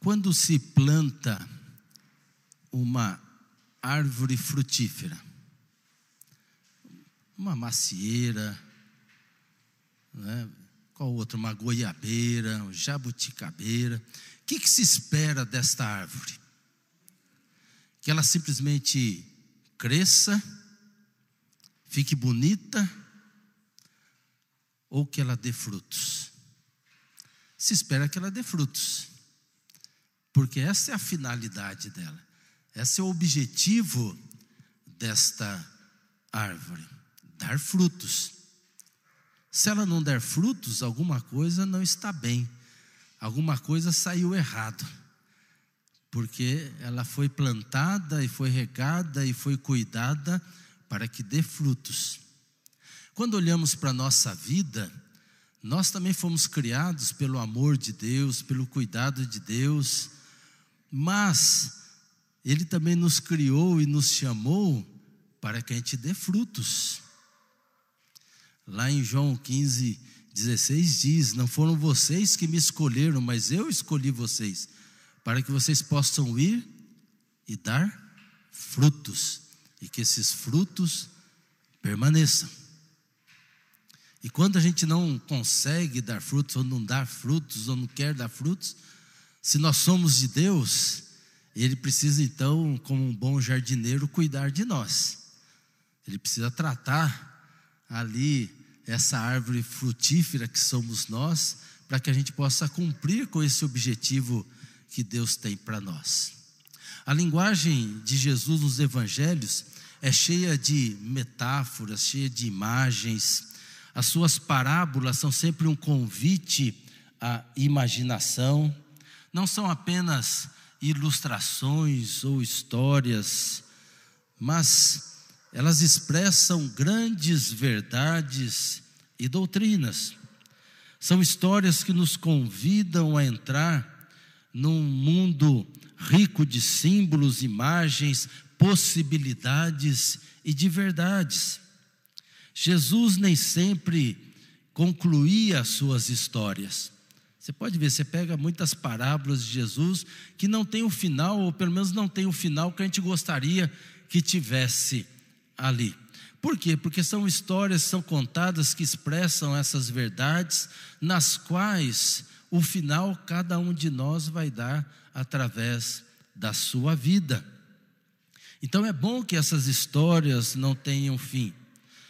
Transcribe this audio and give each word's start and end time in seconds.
Quando 0.00 0.32
se 0.32 0.58
planta 0.58 1.38
uma 2.72 3.20
árvore 3.82 4.34
frutífera, 4.36 5.20
uma 7.36 7.54
macieira, 7.54 8.58
né? 10.12 10.48
qual 10.94 11.12
outra? 11.12 11.36
Uma 11.36 11.52
goiabeira, 11.52 12.62
uma 12.62 12.72
jabuticabeira. 12.72 14.02
O 14.42 14.44
que, 14.46 14.58
que 14.58 14.68
se 14.68 14.80
espera 14.80 15.44
desta 15.44 15.84
árvore? 15.84 16.38
Que 18.00 18.10
ela 18.10 18.22
simplesmente 18.22 19.24
cresça, 19.76 20.42
fique 21.88 22.14
bonita, 22.14 22.90
ou 24.88 25.06
que 25.06 25.20
ela 25.20 25.36
dê 25.36 25.52
frutos? 25.52 26.32
Se 27.56 27.74
espera 27.74 28.08
que 28.08 28.16
ela 28.16 28.30
dê 28.30 28.42
frutos, 28.42 29.09
porque 30.32 30.60
essa 30.60 30.92
é 30.92 30.94
a 30.94 30.98
finalidade 30.98 31.90
dela, 31.90 32.22
esse 32.74 33.00
é 33.00 33.04
o 33.04 33.08
objetivo 33.08 34.16
desta 34.98 35.66
árvore 36.32 37.00
dar 37.40 37.58
frutos. 37.58 38.32
Se 39.50 39.68
ela 39.68 39.84
não 39.84 40.02
der 40.02 40.20
frutos, 40.20 40.82
alguma 40.82 41.20
coisa 41.20 41.66
não 41.66 41.82
está 41.82 42.12
bem, 42.12 42.48
alguma 43.18 43.58
coisa 43.58 43.90
saiu 43.90 44.34
errado, 44.34 44.86
porque 46.10 46.70
ela 46.80 47.04
foi 47.04 47.28
plantada 47.28 48.22
e 48.22 48.28
foi 48.28 48.50
regada 48.50 49.26
e 49.26 49.32
foi 49.32 49.56
cuidada 49.56 50.40
para 50.88 51.08
que 51.08 51.22
dê 51.22 51.42
frutos. 51.42 52.20
Quando 53.14 53.34
olhamos 53.34 53.74
para 53.74 53.90
a 53.90 53.94
nossa 53.94 54.34
vida, 54.34 54.90
nós 55.62 55.90
também 55.90 56.12
fomos 56.12 56.46
criados 56.46 57.10
pelo 57.10 57.38
amor 57.38 57.76
de 57.76 57.92
Deus, 57.92 58.42
pelo 58.42 58.66
cuidado 58.66 59.26
de 59.26 59.40
Deus, 59.40 60.10
mas 60.90 61.72
Ele 62.44 62.64
também 62.64 62.96
nos 62.96 63.20
criou 63.20 63.80
e 63.80 63.86
nos 63.86 64.10
chamou 64.10 64.86
para 65.40 65.62
que 65.62 65.72
a 65.72 65.76
gente 65.76 65.96
dê 65.96 66.12
frutos. 66.12 67.00
Lá 68.66 68.90
em 68.90 69.02
João 69.02 69.36
15, 69.36 70.00
16 70.34 71.00
diz: 71.00 71.32
Não 71.34 71.46
foram 71.46 71.76
vocês 71.76 72.36
que 72.36 72.46
me 72.46 72.56
escolheram, 72.56 73.20
mas 73.20 73.50
eu 73.50 73.68
escolhi 73.68 74.10
vocês, 74.10 74.68
para 75.24 75.42
que 75.42 75.50
vocês 75.50 75.82
possam 75.82 76.38
ir 76.38 76.66
e 77.46 77.56
dar 77.56 77.88
frutos, 78.50 79.42
e 79.80 79.88
que 79.88 80.00
esses 80.00 80.32
frutos 80.32 81.08
permaneçam. 81.82 82.48
E 84.22 84.28
quando 84.28 84.58
a 84.58 84.60
gente 84.60 84.84
não 84.84 85.18
consegue 85.18 86.00
dar 86.00 86.20
frutos, 86.20 86.56
ou 86.56 86.64
não 86.64 86.84
dá 86.84 87.06
frutos, 87.06 87.68
ou 87.68 87.76
não 87.76 87.86
quer 87.86 88.12
dar 88.12 88.28
frutos, 88.28 88.76
se 89.42 89.58
nós 89.58 89.76
somos 89.76 90.18
de 90.18 90.28
Deus, 90.28 91.04
Ele 91.54 91.76
precisa 91.76 92.22
então, 92.22 92.78
como 92.84 93.06
um 93.06 93.14
bom 93.14 93.40
jardineiro, 93.40 94.06
cuidar 94.06 94.50
de 94.50 94.64
nós. 94.64 95.18
Ele 96.06 96.18
precisa 96.18 96.50
tratar 96.50 97.28
ali 97.88 98.50
essa 98.86 99.18
árvore 99.18 99.62
frutífera 99.62 100.48
que 100.48 100.58
somos 100.58 101.08
nós, 101.08 101.58
para 101.88 101.98
que 101.98 102.10
a 102.10 102.12
gente 102.12 102.32
possa 102.32 102.68
cumprir 102.68 103.26
com 103.26 103.42
esse 103.42 103.64
objetivo 103.64 104.46
que 104.90 105.02
Deus 105.02 105.36
tem 105.36 105.56
para 105.56 105.80
nós. 105.80 106.32
A 107.06 107.14
linguagem 107.14 108.00
de 108.04 108.16
Jesus 108.16 108.60
nos 108.60 108.78
evangelhos 108.78 109.64
é 110.02 110.12
cheia 110.12 110.56
de 110.56 110.96
metáforas, 111.00 112.02
cheia 112.02 112.30
de 112.30 112.46
imagens. 112.46 113.48
As 113.94 114.06
suas 114.06 114.38
parábolas 114.38 115.18
são 115.18 115.32
sempre 115.32 115.66
um 115.66 115.74
convite 115.74 116.74
à 117.20 117.44
imaginação, 117.56 118.74
não 119.32 119.46
são 119.46 119.70
apenas 119.70 120.48
ilustrações 120.80 122.24
ou 122.24 122.40
histórias, 122.40 123.62
mas 124.38 125.26
elas 125.52 125.82
expressam 125.82 126.66
grandes 126.68 127.52
verdades 127.52 128.82
e 129.18 129.28
doutrinas. 129.28 130.14
São 130.98 131.20
histórias 131.20 131.82
que 131.82 131.92
nos 131.92 132.16
convidam 132.16 133.16
a 133.16 133.24
entrar 133.24 134.08
num 134.52 134.82
mundo 134.82 135.66
rico 135.96 136.44
de 136.44 136.60
símbolos, 136.60 137.42
imagens, 137.42 138.28
possibilidades 138.58 140.20
e 140.44 140.52
de 140.52 140.68
verdades. 140.68 141.60
Jesus 142.54 143.16
nem 143.16 143.36
sempre 143.36 144.34
concluía 144.72 145.60
as 145.60 145.68
suas 145.68 146.08
histórias. 146.08 146.92
Você 147.50 147.54
pode 147.54 147.78
ver, 147.80 147.90
você 147.90 148.04
pega 148.04 148.36
muitas 148.36 148.74
parábolas 148.74 149.44
de 149.44 149.54
Jesus 149.54 150.06
que 150.38 150.46
não 150.46 150.64
tem 150.64 150.84
o 150.84 150.88
final, 150.88 151.40
ou 151.40 151.52
pelo 151.52 151.72
menos 151.72 151.90
não 151.90 152.06
tem 152.06 152.24
o 152.24 152.30
final 152.30 152.70
que 152.70 152.80
a 152.80 152.84
gente 152.84 153.00
gostaria 153.00 153.68
que 154.08 154.22
tivesse 154.22 155.04
ali. 155.58 155.92
Por 156.40 156.56
quê? 156.56 156.76
Porque 156.76 157.02
são 157.02 157.26
histórias, 157.26 157.82
são 157.82 158.00
contadas 158.00 158.72
que 158.72 158.84
expressam 158.84 159.56
essas 159.56 159.90
verdades, 159.90 160.68
nas 161.00 161.36
quais 161.36 162.24
o 162.52 162.62
final 162.62 163.16
cada 163.26 163.58
um 163.58 163.74
de 163.74 163.90
nós 163.90 164.28
vai 164.28 164.48
dar 164.48 164.88
através 165.12 166.04
da 166.36 166.52
sua 166.52 166.94
vida. 166.94 167.44
Então 168.62 168.86
é 168.86 168.92
bom 168.92 169.24
que 169.24 169.34
essas 169.34 169.66
histórias 169.66 170.54
não 170.54 170.72
tenham 170.72 171.18
fim. 171.18 171.52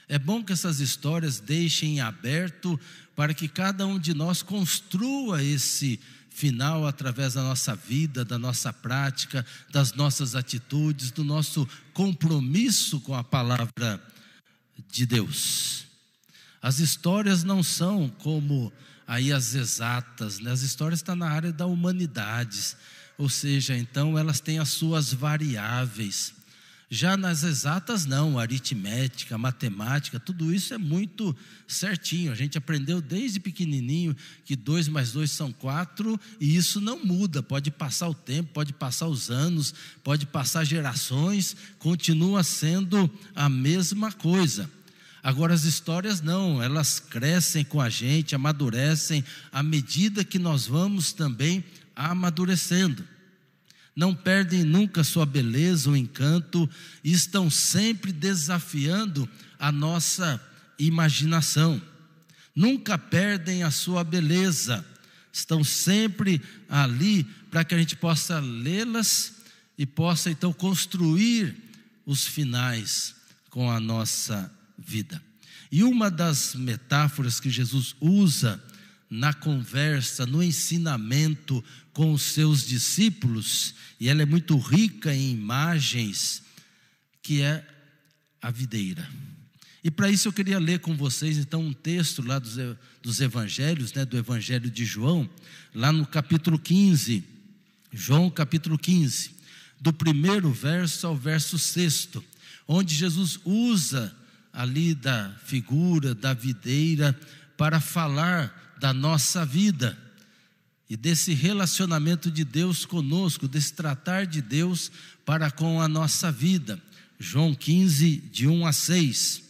É 0.06 0.18
bom 0.18 0.44
que 0.44 0.52
essas 0.52 0.80
histórias 0.80 1.40
deixem 1.40 2.00
aberto 2.00 2.78
para 3.20 3.34
que 3.34 3.48
cada 3.48 3.86
um 3.86 3.98
de 3.98 4.14
nós 4.14 4.40
construa 4.40 5.44
esse 5.44 6.00
final 6.30 6.86
através 6.86 7.34
da 7.34 7.42
nossa 7.42 7.74
vida, 7.74 8.24
da 8.24 8.38
nossa 8.38 8.72
prática, 8.72 9.44
das 9.70 9.92
nossas 9.92 10.34
atitudes, 10.34 11.10
do 11.10 11.22
nosso 11.22 11.68
compromisso 11.92 12.98
com 13.00 13.14
a 13.14 13.22
palavra 13.22 14.02
de 14.90 15.04
Deus. 15.04 15.84
As 16.62 16.78
histórias 16.78 17.44
não 17.44 17.62
são 17.62 18.08
como 18.08 18.72
aí 19.06 19.30
as 19.34 19.54
exatas, 19.54 20.38
né? 20.38 20.50
as 20.50 20.62
histórias 20.62 21.00
estão 21.00 21.14
na 21.14 21.28
área 21.28 21.52
da 21.52 21.66
humanidade, 21.66 22.74
ou 23.18 23.28
seja, 23.28 23.76
então 23.76 24.18
elas 24.18 24.40
têm 24.40 24.58
as 24.58 24.70
suas 24.70 25.12
variáveis. 25.12 26.32
Já 26.92 27.16
nas 27.16 27.44
exatas, 27.44 28.04
não, 28.04 28.36
aritmética, 28.36 29.38
matemática, 29.38 30.18
tudo 30.18 30.52
isso 30.52 30.74
é 30.74 30.78
muito 30.78 31.36
certinho. 31.68 32.32
A 32.32 32.34
gente 32.34 32.58
aprendeu 32.58 33.00
desde 33.00 33.38
pequenininho 33.38 34.16
que 34.44 34.56
dois 34.56 34.88
mais 34.88 35.12
dois 35.12 35.30
são 35.30 35.52
quatro, 35.52 36.18
e 36.40 36.56
isso 36.56 36.80
não 36.80 37.04
muda. 37.04 37.44
Pode 37.44 37.70
passar 37.70 38.08
o 38.08 38.14
tempo, 38.14 38.50
pode 38.52 38.72
passar 38.72 39.06
os 39.06 39.30
anos, 39.30 39.72
pode 40.02 40.26
passar 40.26 40.64
gerações, 40.64 41.54
continua 41.78 42.42
sendo 42.42 43.08
a 43.36 43.48
mesma 43.48 44.10
coisa. 44.10 44.68
Agora, 45.22 45.54
as 45.54 45.62
histórias 45.62 46.20
não, 46.20 46.60
elas 46.60 46.98
crescem 46.98 47.62
com 47.62 47.80
a 47.80 47.88
gente, 47.88 48.34
amadurecem 48.34 49.24
à 49.52 49.62
medida 49.62 50.24
que 50.24 50.40
nós 50.40 50.66
vamos 50.66 51.12
também 51.12 51.62
amadurecendo 51.94 53.04
não 53.94 54.14
perdem 54.14 54.64
nunca 54.64 55.04
sua 55.04 55.26
beleza, 55.26 55.90
o 55.90 55.96
encanto, 55.96 56.68
e 57.02 57.12
estão 57.12 57.50
sempre 57.50 58.12
desafiando 58.12 59.28
a 59.58 59.70
nossa 59.70 60.40
imaginação. 60.78 61.80
Nunca 62.54 62.96
perdem 62.96 63.62
a 63.62 63.70
sua 63.70 64.02
beleza, 64.02 64.84
estão 65.32 65.62
sempre 65.62 66.40
ali 66.68 67.24
para 67.50 67.64
que 67.64 67.74
a 67.74 67.78
gente 67.78 67.96
possa 67.96 68.38
lê-las 68.38 69.34
e 69.76 69.86
possa 69.86 70.30
então 70.30 70.52
construir 70.52 71.54
os 72.04 72.26
finais 72.26 73.14
com 73.50 73.70
a 73.70 73.80
nossa 73.80 74.52
vida. 74.78 75.22
E 75.70 75.84
uma 75.84 76.10
das 76.10 76.54
metáforas 76.54 77.38
que 77.38 77.50
Jesus 77.50 77.94
usa 78.00 78.62
na 79.10 79.34
conversa, 79.34 80.24
no 80.24 80.40
ensinamento 80.40 81.62
com 81.92 82.12
os 82.12 82.22
seus 82.22 82.64
discípulos, 82.64 83.74
e 83.98 84.08
ela 84.08 84.22
é 84.22 84.26
muito 84.26 84.56
rica 84.56 85.12
em 85.12 85.32
imagens, 85.32 86.42
que 87.20 87.42
é 87.42 87.66
a 88.40 88.50
videira. 88.50 89.06
E 89.82 89.90
para 89.90 90.10
isso 90.10 90.28
eu 90.28 90.32
queria 90.32 90.58
ler 90.58 90.78
com 90.78 90.94
vocês 90.94 91.38
então 91.38 91.62
um 91.62 91.72
texto 91.72 92.22
lá 92.22 92.38
dos, 92.38 92.56
dos 93.02 93.20
evangelhos, 93.20 93.92
né, 93.92 94.04
do 94.04 94.16
evangelho 94.16 94.70
de 94.70 94.84
João, 94.84 95.28
lá 95.74 95.90
no 95.90 96.06
capítulo 96.06 96.58
15, 96.58 97.24
João 97.92 98.30
capítulo 98.30 98.78
15, 98.78 99.34
do 99.80 99.92
primeiro 99.92 100.52
verso 100.52 101.06
ao 101.06 101.16
verso 101.16 101.58
sexto, 101.58 102.22
onde 102.68 102.94
Jesus 102.94 103.40
usa 103.44 104.14
ali 104.52 104.94
da 104.94 105.34
figura 105.44 106.14
da 106.14 106.32
videira 106.34 107.18
para 107.56 107.80
falar 107.80 108.69
da 108.80 108.94
nossa 108.94 109.44
vida 109.44 109.96
e 110.88 110.96
desse 110.96 111.34
relacionamento 111.34 112.30
de 112.30 112.44
Deus 112.44 112.84
conosco, 112.86 113.46
desse 113.46 113.74
tratar 113.74 114.26
de 114.26 114.40
Deus 114.40 114.90
para 115.24 115.50
com 115.50 115.80
a 115.80 115.86
nossa 115.86 116.32
vida. 116.32 116.82
João 117.18 117.54
15, 117.54 118.16
de 118.16 118.48
1 118.48 118.66
a 118.66 118.72
6. 118.72 119.42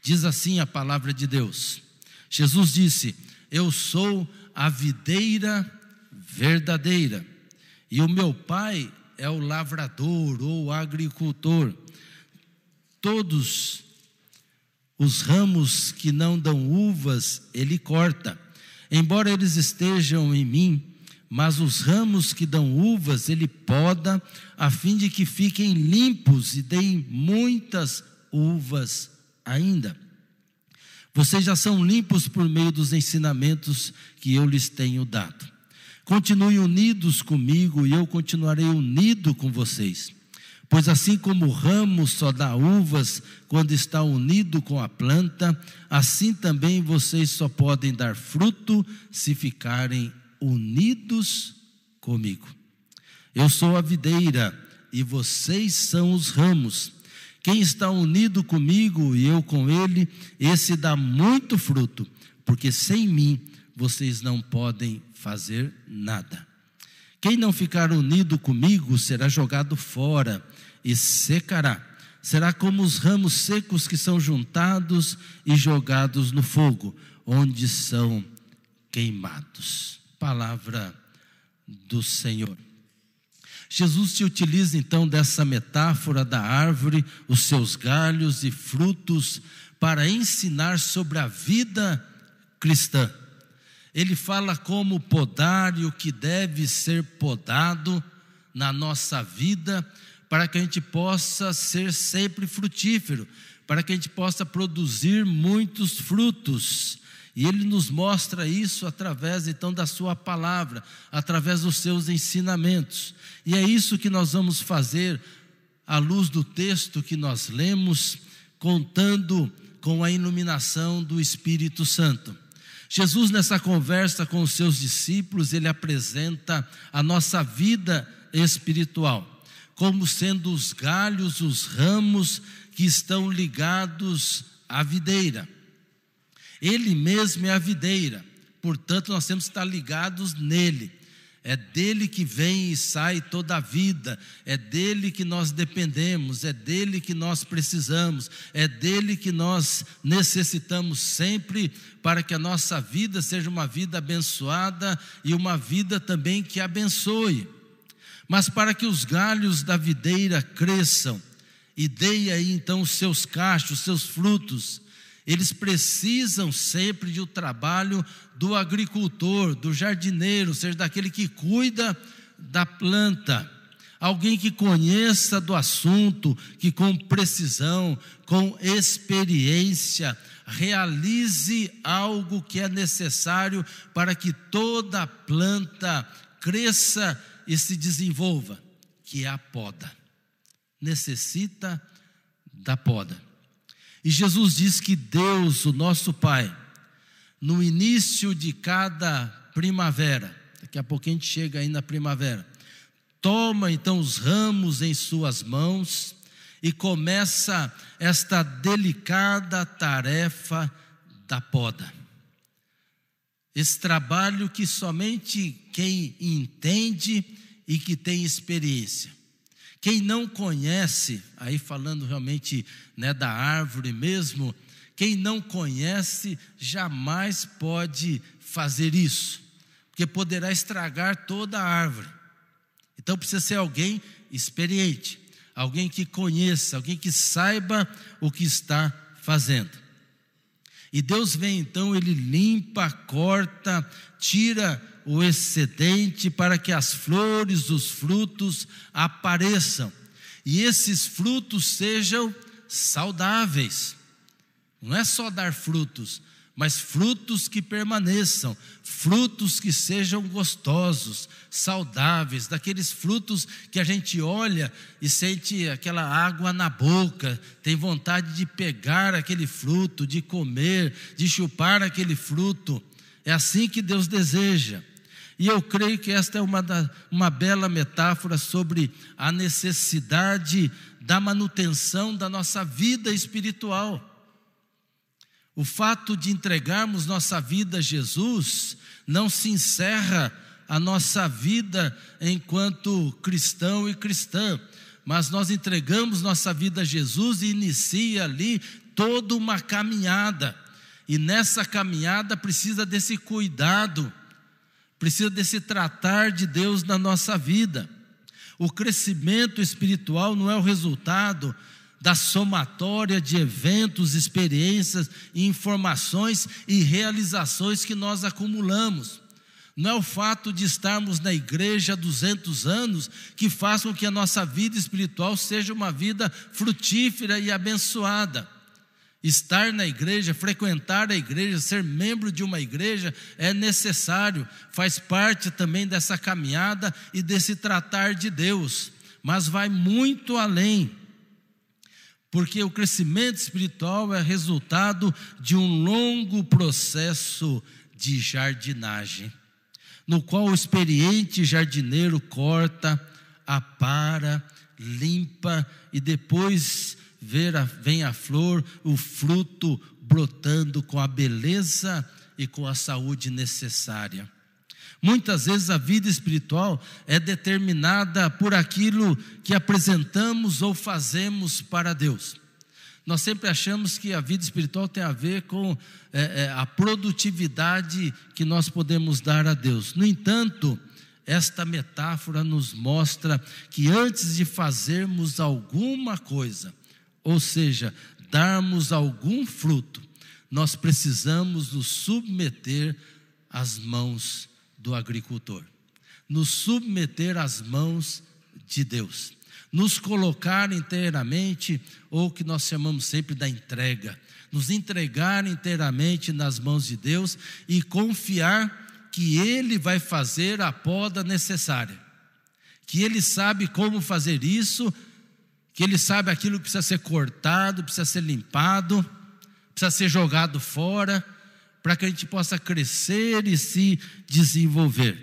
Diz 0.00 0.24
assim 0.24 0.60
a 0.60 0.66
palavra 0.66 1.12
de 1.12 1.26
Deus. 1.26 1.82
Jesus 2.30 2.72
disse: 2.72 3.14
Eu 3.50 3.72
sou 3.72 4.26
a 4.54 4.68
videira 4.68 5.70
verdadeira, 6.12 7.26
e 7.90 8.00
o 8.00 8.08
meu 8.08 8.32
pai 8.32 8.90
é 9.18 9.28
o 9.28 9.38
lavrador 9.40 10.40
ou 10.40 10.72
agricultor. 10.72 11.74
Todos 13.00 13.82
os 14.96 15.22
ramos 15.22 15.92
que 15.92 16.12
não 16.12 16.38
dão 16.38 16.70
uvas, 16.70 17.42
ele 17.52 17.78
corta, 17.78 18.38
embora 18.90 19.30
eles 19.30 19.56
estejam 19.56 20.34
em 20.34 20.44
mim, 20.44 20.82
mas 21.28 21.60
os 21.60 21.80
ramos 21.80 22.32
que 22.32 22.44
dão 22.44 22.76
uvas, 22.76 23.28
ele 23.28 23.46
poda, 23.46 24.20
a 24.56 24.70
fim 24.70 24.96
de 24.96 25.08
que 25.08 25.24
fiquem 25.24 25.72
limpos 25.72 26.56
e 26.56 26.62
deem 26.62 27.06
muitas 27.08 28.02
uvas 28.32 29.10
ainda. 29.44 29.96
Vocês 31.14 31.44
já 31.44 31.56
são 31.56 31.84
limpos 31.84 32.28
por 32.28 32.48
meio 32.48 32.72
dos 32.72 32.92
ensinamentos 32.92 33.92
que 34.20 34.34
eu 34.34 34.46
lhes 34.46 34.68
tenho 34.68 35.04
dado. 35.04 35.48
Continuem 36.04 36.58
unidos 36.58 37.22
comigo 37.22 37.86
e 37.86 37.92
eu 37.92 38.06
continuarei 38.06 38.64
unido 38.64 39.34
com 39.34 39.50
vocês. 39.50 40.12
Pois 40.70 40.88
assim 40.88 41.18
como 41.18 41.46
o 41.46 41.50
ramo 41.50 42.06
só 42.06 42.30
dá 42.30 42.54
uvas 42.54 43.20
quando 43.48 43.72
está 43.72 44.04
unido 44.04 44.62
com 44.62 44.80
a 44.80 44.88
planta, 44.88 45.60
assim 45.90 46.32
também 46.32 46.80
vocês 46.80 47.30
só 47.30 47.48
podem 47.48 47.92
dar 47.92 48.14
fruto 48.14 48.86
se 49.10 49.34
ficarem 49.34 50.12
unidos 50.40 51.56
comigo. 52.00 52.46
Eu 53.34 53.48
sou 53.48 53.76
a 53.76 53.80
videira 53.80 54.56
e 54.92 55.02
vocês 55.02 55.74
são 55.74 56.12
os 56.12 56.30
ramos. 56.30 56.92
Quem 57.42 57.60
está 57.60 57.90
unido 57.90 58.44
comigo 58.44 59.16
e 59.16 59.26
eu 59.26 59.42
com 59.42 59.68
ele, 59.68 60.08
esse 60.38 60.76
dá 60.76 60.94
muito 60.94 61.58
fruto, 61.58 62.06
porque 62.44 62.70
sem 62.70 63.08
mim 63.08 63.40
vocês 63.74 64.22
não 64.22 64.40
podem 64.40 65.02
fazer 65.14 65.74
nada. 65.88 66.49
Quem 67.20 67.36
não 67.36 67.52
ficar 67.52 67.92
unido 67.92 68.38
comigo 68.38 68.96
será 68.96 69.28
jogado 69.28 69.76
fora 69.76 70.44
e 70.84 70.96
secará. 70.96 71.86
Será 72.22 72.52
como 72.52 72.82
os 72.82 72.98
ramos 72.98 73.32
secos 73.34 73.86
que 73.86 73.96
são 73.96 74.18
juntados 74.18 75.16
e 75.44 75.56
jogados 75.56 76.32
no 76.32 76.42
fogo, 76.42 76.96
onde 77.26 77.68
são 77.68 78.24
queimados. 78.90 80.00
Palavra 80.18 80.94
do 81.66 82.02
Senhor. 82.02 82.56
Jesus 83.68 84.12
se 84.12 84.24
utiliza 84.24 84.76
então 84.76 85.06
dessa 85.06 85.44
metáfora 85.44 86.24
da 86.24 86.40
árvore, 86.40 87.04
os 87.28 87.40
seus 87.40 87.76
galhos 87.76 88.42
e 88.42 88.50
frutos, 88.50 89.40
para 89.78 90.08
ensinar 90.08 90.78
sobre 90.78 91.18
a 91.18 91.28
vida 91.28 92.04
cristã. 92.58 93.10
Ele 93.94 94.14
fala 94.14 94.56
como 94.56 95.00
podar 95.00 95.76
e 95.78 95.84
o 95.84 95.92
que 95.92 96.12
deve 96.12 96.66
ser 96.66 97.02
podado 97.02 98.02
na 98.54 98.72
nossa 98.72 99.22
vida, 99.22 99.86
para 100.28 100.46
que 100.46 100.58
a 100.58 100.60
gente 100.60 100.80
possa 100.80 101.52
ser 101.52 101.92
sempre 101.92 102.46
frutífero, 102.46 103.26
para 103.66 103.82
que 103.82 103.92
a 103.92 103.94
gente 103.94 104.08
possa 104.08 104.46
produzir 104.46 105.24
muitos 105.24 105.98
frutos. 105.98 106.98
E 107.34 107.46
ele 107.46 107.64
nos 107.64 107.90
mostra 107.90 108.46
isso 108.46 108.86
através 108.86 109.48
então 109.48 109.72
da 109.72 109.86
sua 109.86 110.14
palavra, 110.14 110.82
através 111.10 111.62
dos 111.62 111.76
seus 111.76 112.08
ensinamentos. 112.08 113.14
E 113.46 113.56
é 113.56 113.62
isso 113.62 113.98
que 113.98 114.10
nós 114.10 114.32
vamos 114.32 114.60
fazer 114.60 115.20
à 115.86 115.98
luz 115.98 116.28
do 116.28 116.44
texto 116.44 117.02
que 117.02 117.16
nós 117.16 117.48
lemos, 117.48 118.18
contando 118.58 119.50
com 119.80 120.04
a 120.04 120.10
iluminação 120.10 121.02
do 121.02 121.20
Espírito 121.20 121.84
Santo. 121.84 122.36
Jesus, 122.92 123.30
nessa 123.30 123.58
conversa 123.58 124.26
com 124.26 124.42
os 124.42 124.50
seus 124.50 124.80
discípulos, 124.80 125.52
ele 125.52 125.68
apresenta 125.68 126.68
a 126.92 127.02
nossa 127.02 127.42
vida 127.42 128.06
espiritual 128.32 129.40
como 129.80 130.06
sendo 130.06 130.52
os 130.52 130.74
galhos, 130.74 131.40
os 131.40 131.64
ramos 131.64 132.42
que 132.72 132.84
estão 132.84 133.30
ligados 133.30 134.44
à 134.68 134.82
videira. 134.82 135.48
Ele 136.60 136.94
mesmo 136.94 137.46
é 137.46 137.50
a 137.50 137.58
videira, 137.58 138.22
portanto, 138.60 139.10
nós 139.10 139.26
temos 139.26 139.44
que 139.44 139.50
estar 139.52 139.64
ligados 139.64 140.34
nele. 140.34 140.92
É 141.42 141.56
dele 141.56 142.06
que 142.06 142.22
vem 142.22 142.70
e 142.70 142.76
sai 142.76 143.22
toda 143.22 143.56
a 143.56 143.60
vida, 143.60 144.18
é 144.44 144.58
dele 144.58 145.10
que 145.10 145.24
nós 145.24 145.50
dependemos, 145.50 146.44
é 146.44 146.52
dele 146.52 147.00
que 147.00 147.14
nós 147.14 147.44
precisamos, 147.44 148.30
é 148.52 148.68
dele 148.68 149.16
que 149.16 149.32
nós 149.32 149.84
necessitamos 150.04 151.00
sempre 151.00 151.72
para 152.02 152.22
que 152.22 152.34
a 152.34 152.38
nossa 152.38 152.78
vida 152.78 153.22
seja 153.22 153.48
uma 153.48 153.66
vida 153.66 153.96
abençoada 153.98 154.98
e 155.24 155.32
uma 155.32 155.56
vida 155.56 155.98
também 155.98 156.42
que 156.42 156.60
abençoe. 156.60 157.48
Mas 158.28 158.50
para 158.50 158.74
que 158.74 158.84
os 158.84 159.06
galhos 159.06 159.62
da 159.62 159.78
videira 159.78 160.42
cresçam 160.42 161.20
e 161.74 161.88
deem 161.88 162.30
aí 162.30 162.52
então 162.52 162.82
os 162.82 162.90
seus 162.90 163.24
cachos, 163.24 163.78
os 163.78 163.80
seus 163.80 164.02
frutos, 164.02 164.82
eles 165.26 165.52
precisam 165.52 166.50
sempre 166.50 167.12
de 167.12 167.20
um 167.20 167.26
trabalho 167.26 168.04
do 168.36 168.54
agricultor, 168.54 169.54
do 169.54 169.72
jardineiro, 169.72 170.50
ou 170.50 170.54
seja, 170.54 170.76
daquele 170.76 171.10
que 171.10 171.28
cuida 171.28 171.96
da 172.38 172.64
planta. 172.64 173.50
Alguém 173.98 174.38
que 174.38 174.50
conheça 174.50 175.40
do 175.40 175.54
assunto, 175.54 176.36
que 176.58 176.72
com 176.72 176.96
precisão, 176.96 177.98
com 178.24 178.56
experiência, 178.60 180.16
realize 180.46 181.70
algo 181.84 182.42
que 182.42 182.60
é 182.60 182.68
necessário 182.68 183.64
para 183.92 184.14
que 184.14 184.32
toda 184.32 185.06
planta 185.06 186.02
cresça 186.40 187.22
e 187.46 187.58
se 187.58 187.76
desenvolva, 187.76 188.58
que 189.04 189.24
é 189.24 189.28
a 189.28 189.36
poda. 189.36 189.90
Necessita 190.80 191.80
da 192.52 192.76
poda. 192.76 193.29
E 194.04 194.10
Jesus 194.10 194.56
diz 194.56 194.80
que 194.80 194.96
Deus, 194.96 195.66
o 195.66 195.72
nosso 195.72 196.12
Pai, 196.12 196.54
no 197.40 197.62
início 197.62 198.34
de 198.34 198.52
cada 198.52 199.26
primavera, 199.54 200.34
daqui 200.60 200.78
a 200.78 200.82
pouco 200.82 201.08
a 201.08 201.12
gente 201.12 201.26
chega 201.26 201.58
aí 201.58 201.68
na 201.68 201.82
primavera, 201.82 202.46
toma 203.20 203.70
então 203.70 203.98
os 203.98 204.16
ramos 204.16 204.82
em 204.82 204.94
suas 204.94 205.42
mãos 205.42 206.14
e 206.62 206.72
começa 206.72 207.72
esta 207.98 208.42
delicada 208.42 209.64
tarefa 209.64 210.70
da 211.26 211.40
poda. 211.40 211.92
Esse 213.54 213.78
trabalho 213.80 214.48
que 214.48 214.66
somente 214.66 215.52
quem 215.72 216.14
entende 216.20 217.24
e 217.66 217.78
que 217.78 217.96
tem 217.96 218.22
experiência. 218.22 219.19
Quem 219.80 220.00
não 220.00 220.26
conhece, 220.26 221.22
aí 221.36 221.58
falando 221.58 222.04
realmente 222.04 222.66
né, 222.96 223.14
da 223.14 223.30
árvore 223.30 223.92
mesmo, 223.92 224.54
quem 224.94 225.16
não 225.16 225.40
conhece 225.40 226.38
jamais 226.58 227.46
pode 227.46 228.20
fazer 228.38 228.94
isso, 228.94 229.42
porque 229.90 230.06
poderá 230.06 230.52
estragar 230.52 231.24
toda 231.24 231.58
a 231.58 231.64
árvore. 231.64 232.08
Então 232.98 233.16
precisa 233.16 233.40
ser 233.40 233.54
alguém 233.54 234.02
experiente, 234.30 235.18
alguém 235.54 235.88
que 235.88 236.04
conheça, 236.04 236.76
alguém 236.76 236.98
que 236.98 237.10
saiba 237.10 237.88
o 238.20 238.30
que 238.30 238.44
está 238.44 238.92
fazendo. 239.22 239.70
E 240.92 241.00
Deus 241.00 241.36
vem 241.36 241.60
então, 241.60 241.94
ele 241.94 242.12
limpa, 242.12 242.90
corta, 242.90 243.88
tira 244.18 244.82
o 245.04 245.22
excedente 245.22 246.28
para 246.28 246.58
que 246.58 246.72
as 246.72 246.92
flores, 246.92 247.70
os 247.70 247.90
frutos 247.90 248.66
apareçam. 248.92 249.92
E 250.44 250.62
esses 250.62 251.06
frutos 251.06 251.66
sejam 251.66 252.34
saudáveis. 252.66 253.96
Não 254.80 254.96
é 254.96 255.04
só 255.04 255.30
dar 255.30 255.52
frutos, 255.52 256.22
mas 256.60 256.78
frutos 256.78 257.48
que 257.48 257.62
permaneçam, 257.62 258.54
frutos 258.82 259.58
que 259.58 259.72
sejam 259.72 260.20
gostosos, 260.28 261.26
saudáveis, 261.48 262.48
daqueles 262.48 262.92
frutos 262.92 263.48
que 263.70 263.80
a 263.80 263.82
gente 263.82 264.20
olha 264.20 264.70
e 265.00 265.08
sente 265.08 265.66
aquela 265.70 266.02
água 266.02 266.52
na 266.52 266.68
boca, 266.68 267.40
tem 267.62 267.74
vontade 267.74 268.36
de 268.36 268.44
pegar 268.44 269.14
aquele 269.14 269.46
fruto, 269.46 270.06
de 270.06 270.20
comer, 270.20 270.92
de 271.16 271.26
chupar 271.26 271.82
aquele 271.82 272.14
fruto. 272.14 272.82
É 273.24 273.32
assim 273.32 273.66
que 273.66 273.80
Deus 273.80 274.06
deseja. 274.06 274.82
E 275.38 275.46
eu 275.46 275.62
creio 275.62 275.98
que 275.98 276.12
esta 276.12 276.36
é 276.36 276.42
uma, 276.42 276.62
da, 276.62 276.90
uma 277.10 277.30
bela 277.30 277.70
metáfora 277.70 278.36
sobre 278.36 278.90
a 279.16 279.32
necessidade 279.32 280.70
da 281.00 281.18
manutenção 281.18 282.14
da 282.14 282.28
nossa 282.28 282.62
vida 282.62 283.10
espiritual. 283.10 284.09
O 285.60 285.64
fato 285.64 286.16
de 286.16 286.30
entregarmos 286.30 287.04
nossa 287.04 287.38
vida 287.38 287.76
a 287.76 287.80
Jesus 287.82 288.78
não 289.06 289.28
se 289.28 289.50
encerra 289.50 290.32
a 290.66 290.80
nossa 290.80 291.28
vida 291.28 291.94
enquanto 292.18 293.12
cristão 293.20 293.86
e 293.86 293.94
cristã, 293.94 294.58
mas 295.04 295.28
nós 295.28 295.50
entregamos 295.50 296.22
nossa 296.22 296.54
vida 296.54 296.80
a 296.80 296.84
Jesus 296.84 297.42
e 297.42 297.48
inicia 297.48 298.24
ali 298.24 298.58
toda 298.94 299.34
uma 299.36 299.60
caminhada. 299.60 300.56
E 301.06 301.18
nessa 301.18 301.62
caminhada 301.62 302.38
precisa 302.38 302.86
desse 302.86 303.18
cuidado 303.18 304.10
precisa 304.98 305.28
desse 305.28 305.60
tratar 305.60 306.32
de 306.32 306.46
Deus 306.46 306.84
na 306.84 306.96
nossa 306.96 307.36
vida. 307.36 307.86
O 308.58 308.70
crescimento 308.72 309.60
espiritual 309.60 310.34
não 310.34 310.50
é 310.50 310.56
o 310.56 310.62
resultado 310.62 311.54
da 312.00 312.14
somatória 312.14 313.20
de 313.20 313.36
eventos, 313.36 314.14
experiências, 314.14 315.10
informações 315.34 316.48
e 316.66 316.82
realizações 316.82 317.84
que 317.84 317.94
nós 317.94 318.24
acumulamos. 318.24 319.20
Não 319.76 319.90
é 319.90 319.94
o 319.94 320.02
fato 320.02 320.52
de 320.52 320.64
estarmos 320.64 321.20
na 321.20 321.32
igreja 321.32 321.92
há 321.92 321.96
200 321.96 322.66
anos 322.66 323.10
que 323.36 323.48
faz 323.48 323.82
com 323.82 323.94
que 323.94 324.06
a 324.06 324.10
nossa 324.10 324.44
vida 324.44 324.76
espiritual 324.76 325.36
seja 325.36 325.72
uma 325.72 325.92
vida 325.92 326.30
frutífera 326.52 327.38
e 327.38 327.50
abençoada. 327.50 328.48
Estar 329.22 329.70
na 329.72 329.86
igreja, 329.86 330.32
frequentar 330.32 331.10
a 331.10 331.16
igreja, 331.16 331.60
ser 331.60 331.84
membro 331.84 332.32
de 332.32 332.42
uma 332.42 332.58
igreja 332.58 333.14
é 333.36 333.52
necessário, 333.52 334.48
faz 334.72 334.98
parte 334.98 335.50
também 335.50 335.86
dessa 335.86 336.16
caminhada 336.16 336.94
e 337.12 337.22
desse 337.22 337.54
tratar 337.54 338.14
de 338.14 338.30
Deus, 338.30 338.90
mas 339.22 339.46
vai 339.46 339.68
muito 339.68 340.38
além, 340.38 340.90
porque 342.30 342.62
o 342.62 342.70
crescimento 342.70 343.36
espiritual 343.36 344.14
é 344.14 344.22
resultado 344.22 345.14
de 345.40 345.56
um 345.56 345.82
longo 345.82 346.44
processo 346.44 347.62
de 347.96 348.18
jardinagem, 348.18 349.32
no 350.06 350.22
qual 350.22 350.46
o 350.46 350.54
experiente 350.54 351.44
jardineiro 351.44 352.20
corta, 352.20 353.00
apara, 353.46 354.42
limpa 354.78 355.66
e 355.92 356.00
depois 356.00 356.96
vem 357.20 358.04
a 358.04 358.12
flor, 358.12 358.64
o 358.82 358.96
fruto 358.96 359.80
brotando 360.00 360.82
com 360.82 360.98
a 360.98 361.06
beleza 361.06 362.08
e 362.38 362.46
com 362.46 362.66
a 362.66 362.74
saúde 362.74 363.28
necessária. 363.30 364.30
Muitas 365.02 365.46
vezes 365.46 365.70
a 365.70 365.78
vida 365.78 366.08
espiritual 366.08 366.80
é 367.06 367.18
determinada 367.18 368.28
por 368.28 368.52
aquilo 368.52 369.16
que 369.42 369.54
apresentamos 369.54 370.60
ou 370.60 370.74
fazemos 370.74 371.62
para 371.62 371.94
Deus. 371.94 372.36
Nós 373.06 373.22
sempre 373.22 373.48
achamos 373.48 373.96
que 373.96 374.12
a 374.12 374.20
vida 374.20 374.44
espiritual 374.44 374.86
tem 374.86 375.02
a 375.02 375.10
ver 375.10 375.42
com 375.42 375.76
é, 376.12 376.44
é, 376.44 376.52
a 376.52 376.66
produtividade 376.66 378.12
que 378.34 378.44
nós 378.44 378.68
podemos 378.68 379.22
dar 379.22 379.46
a 379.46 379.54
Deus. 379.54 379.94
No 379.94 380.04
entanto, 380.04 380.78
esta 381.24 381.64
metáfora 381.64 382.44
nos 382.44 382.74
mostra 382.74 383.42
que 383.70 383.88
antes 383.88 384.36
de 384.36 384.44
fazermos 384.44 385.40
alguma 385.40 386.18
coisa, 386.18 386.74
ou 387.24 387.40
seja, 387.40 387.94
darmos 388.30 388.92
algum 388.92 389.46
fruto, 389.46 390.02
nós 390.50 390.76
precisamos 390.76 391.72
nos 391.72 391.86
submeter 391.86 392.94
às 393.48 393.78
mãos 393.78 394.49
do 394.80 394.94
agricultor, 394.94 395.64
nos 396.28 396.48
submeter 396.48 397.36
às 397.36 397.60
mãos 397.60 398.22
de 398.66 398.84
Deus, 398.84 399.32
nos 399.72 399.98
colocar 399.98 400.72
inteiramente, 400.72 401.80
ou 402.10 402.26
o 402.26 402.30
que 402.30 402.42
nós 402.42 402.64
chamamos 402.64 403.04
sempre 403.04 403.34
da 403.34 403.48
entrega, 403.48 404.18
nos 404.50 404.70
entregar 404.70 405.46
inteiramente 405.46 406.32
nas 406.32 406.58
mãos 406.58 406.86
de 406.86 406.96
Deus 406.96 407.38
e 407.68 407.82
confiar 407.82 409.08
que 409.12 409.38
Ele 409.38 409.78
vai 409.78 410.00
fazer 410.00 410.60
a 410.60 410.72
poda 410.72 411.22
necessária, 411.22 411.98
que 412.86 413.02
Ele 413.02 413.22
sabe 413.22 413.68
como 413.68 414.00
fazer 414.00 414.42
isso 414.42 414.92
que 415.80 415.84
Ele 415.84 415.96
sabe 415.96 416.30
aquilo 416.30 416.58
que 416.58 416.64
precisa 416.64 416.82
ser 416.82 416.98
cortado, 416.98 417.82
precisa 417.82 418.04
ser 418.04 418.22
limpado, 418.22 419.02
precisa 419.74 419.90
ser 419.90 420.10
jogado 420.10 420.60
fora, 420.60 421.24
para 421.82 421.96
que 421.96 422.04
a 422.04 422.08
gente 422.08 422.26
possa 422.26 422.58
crescer 422.58 423.46
e 423.46 423.56
se 423.56 423.98
desenvolver. 424.26 425.18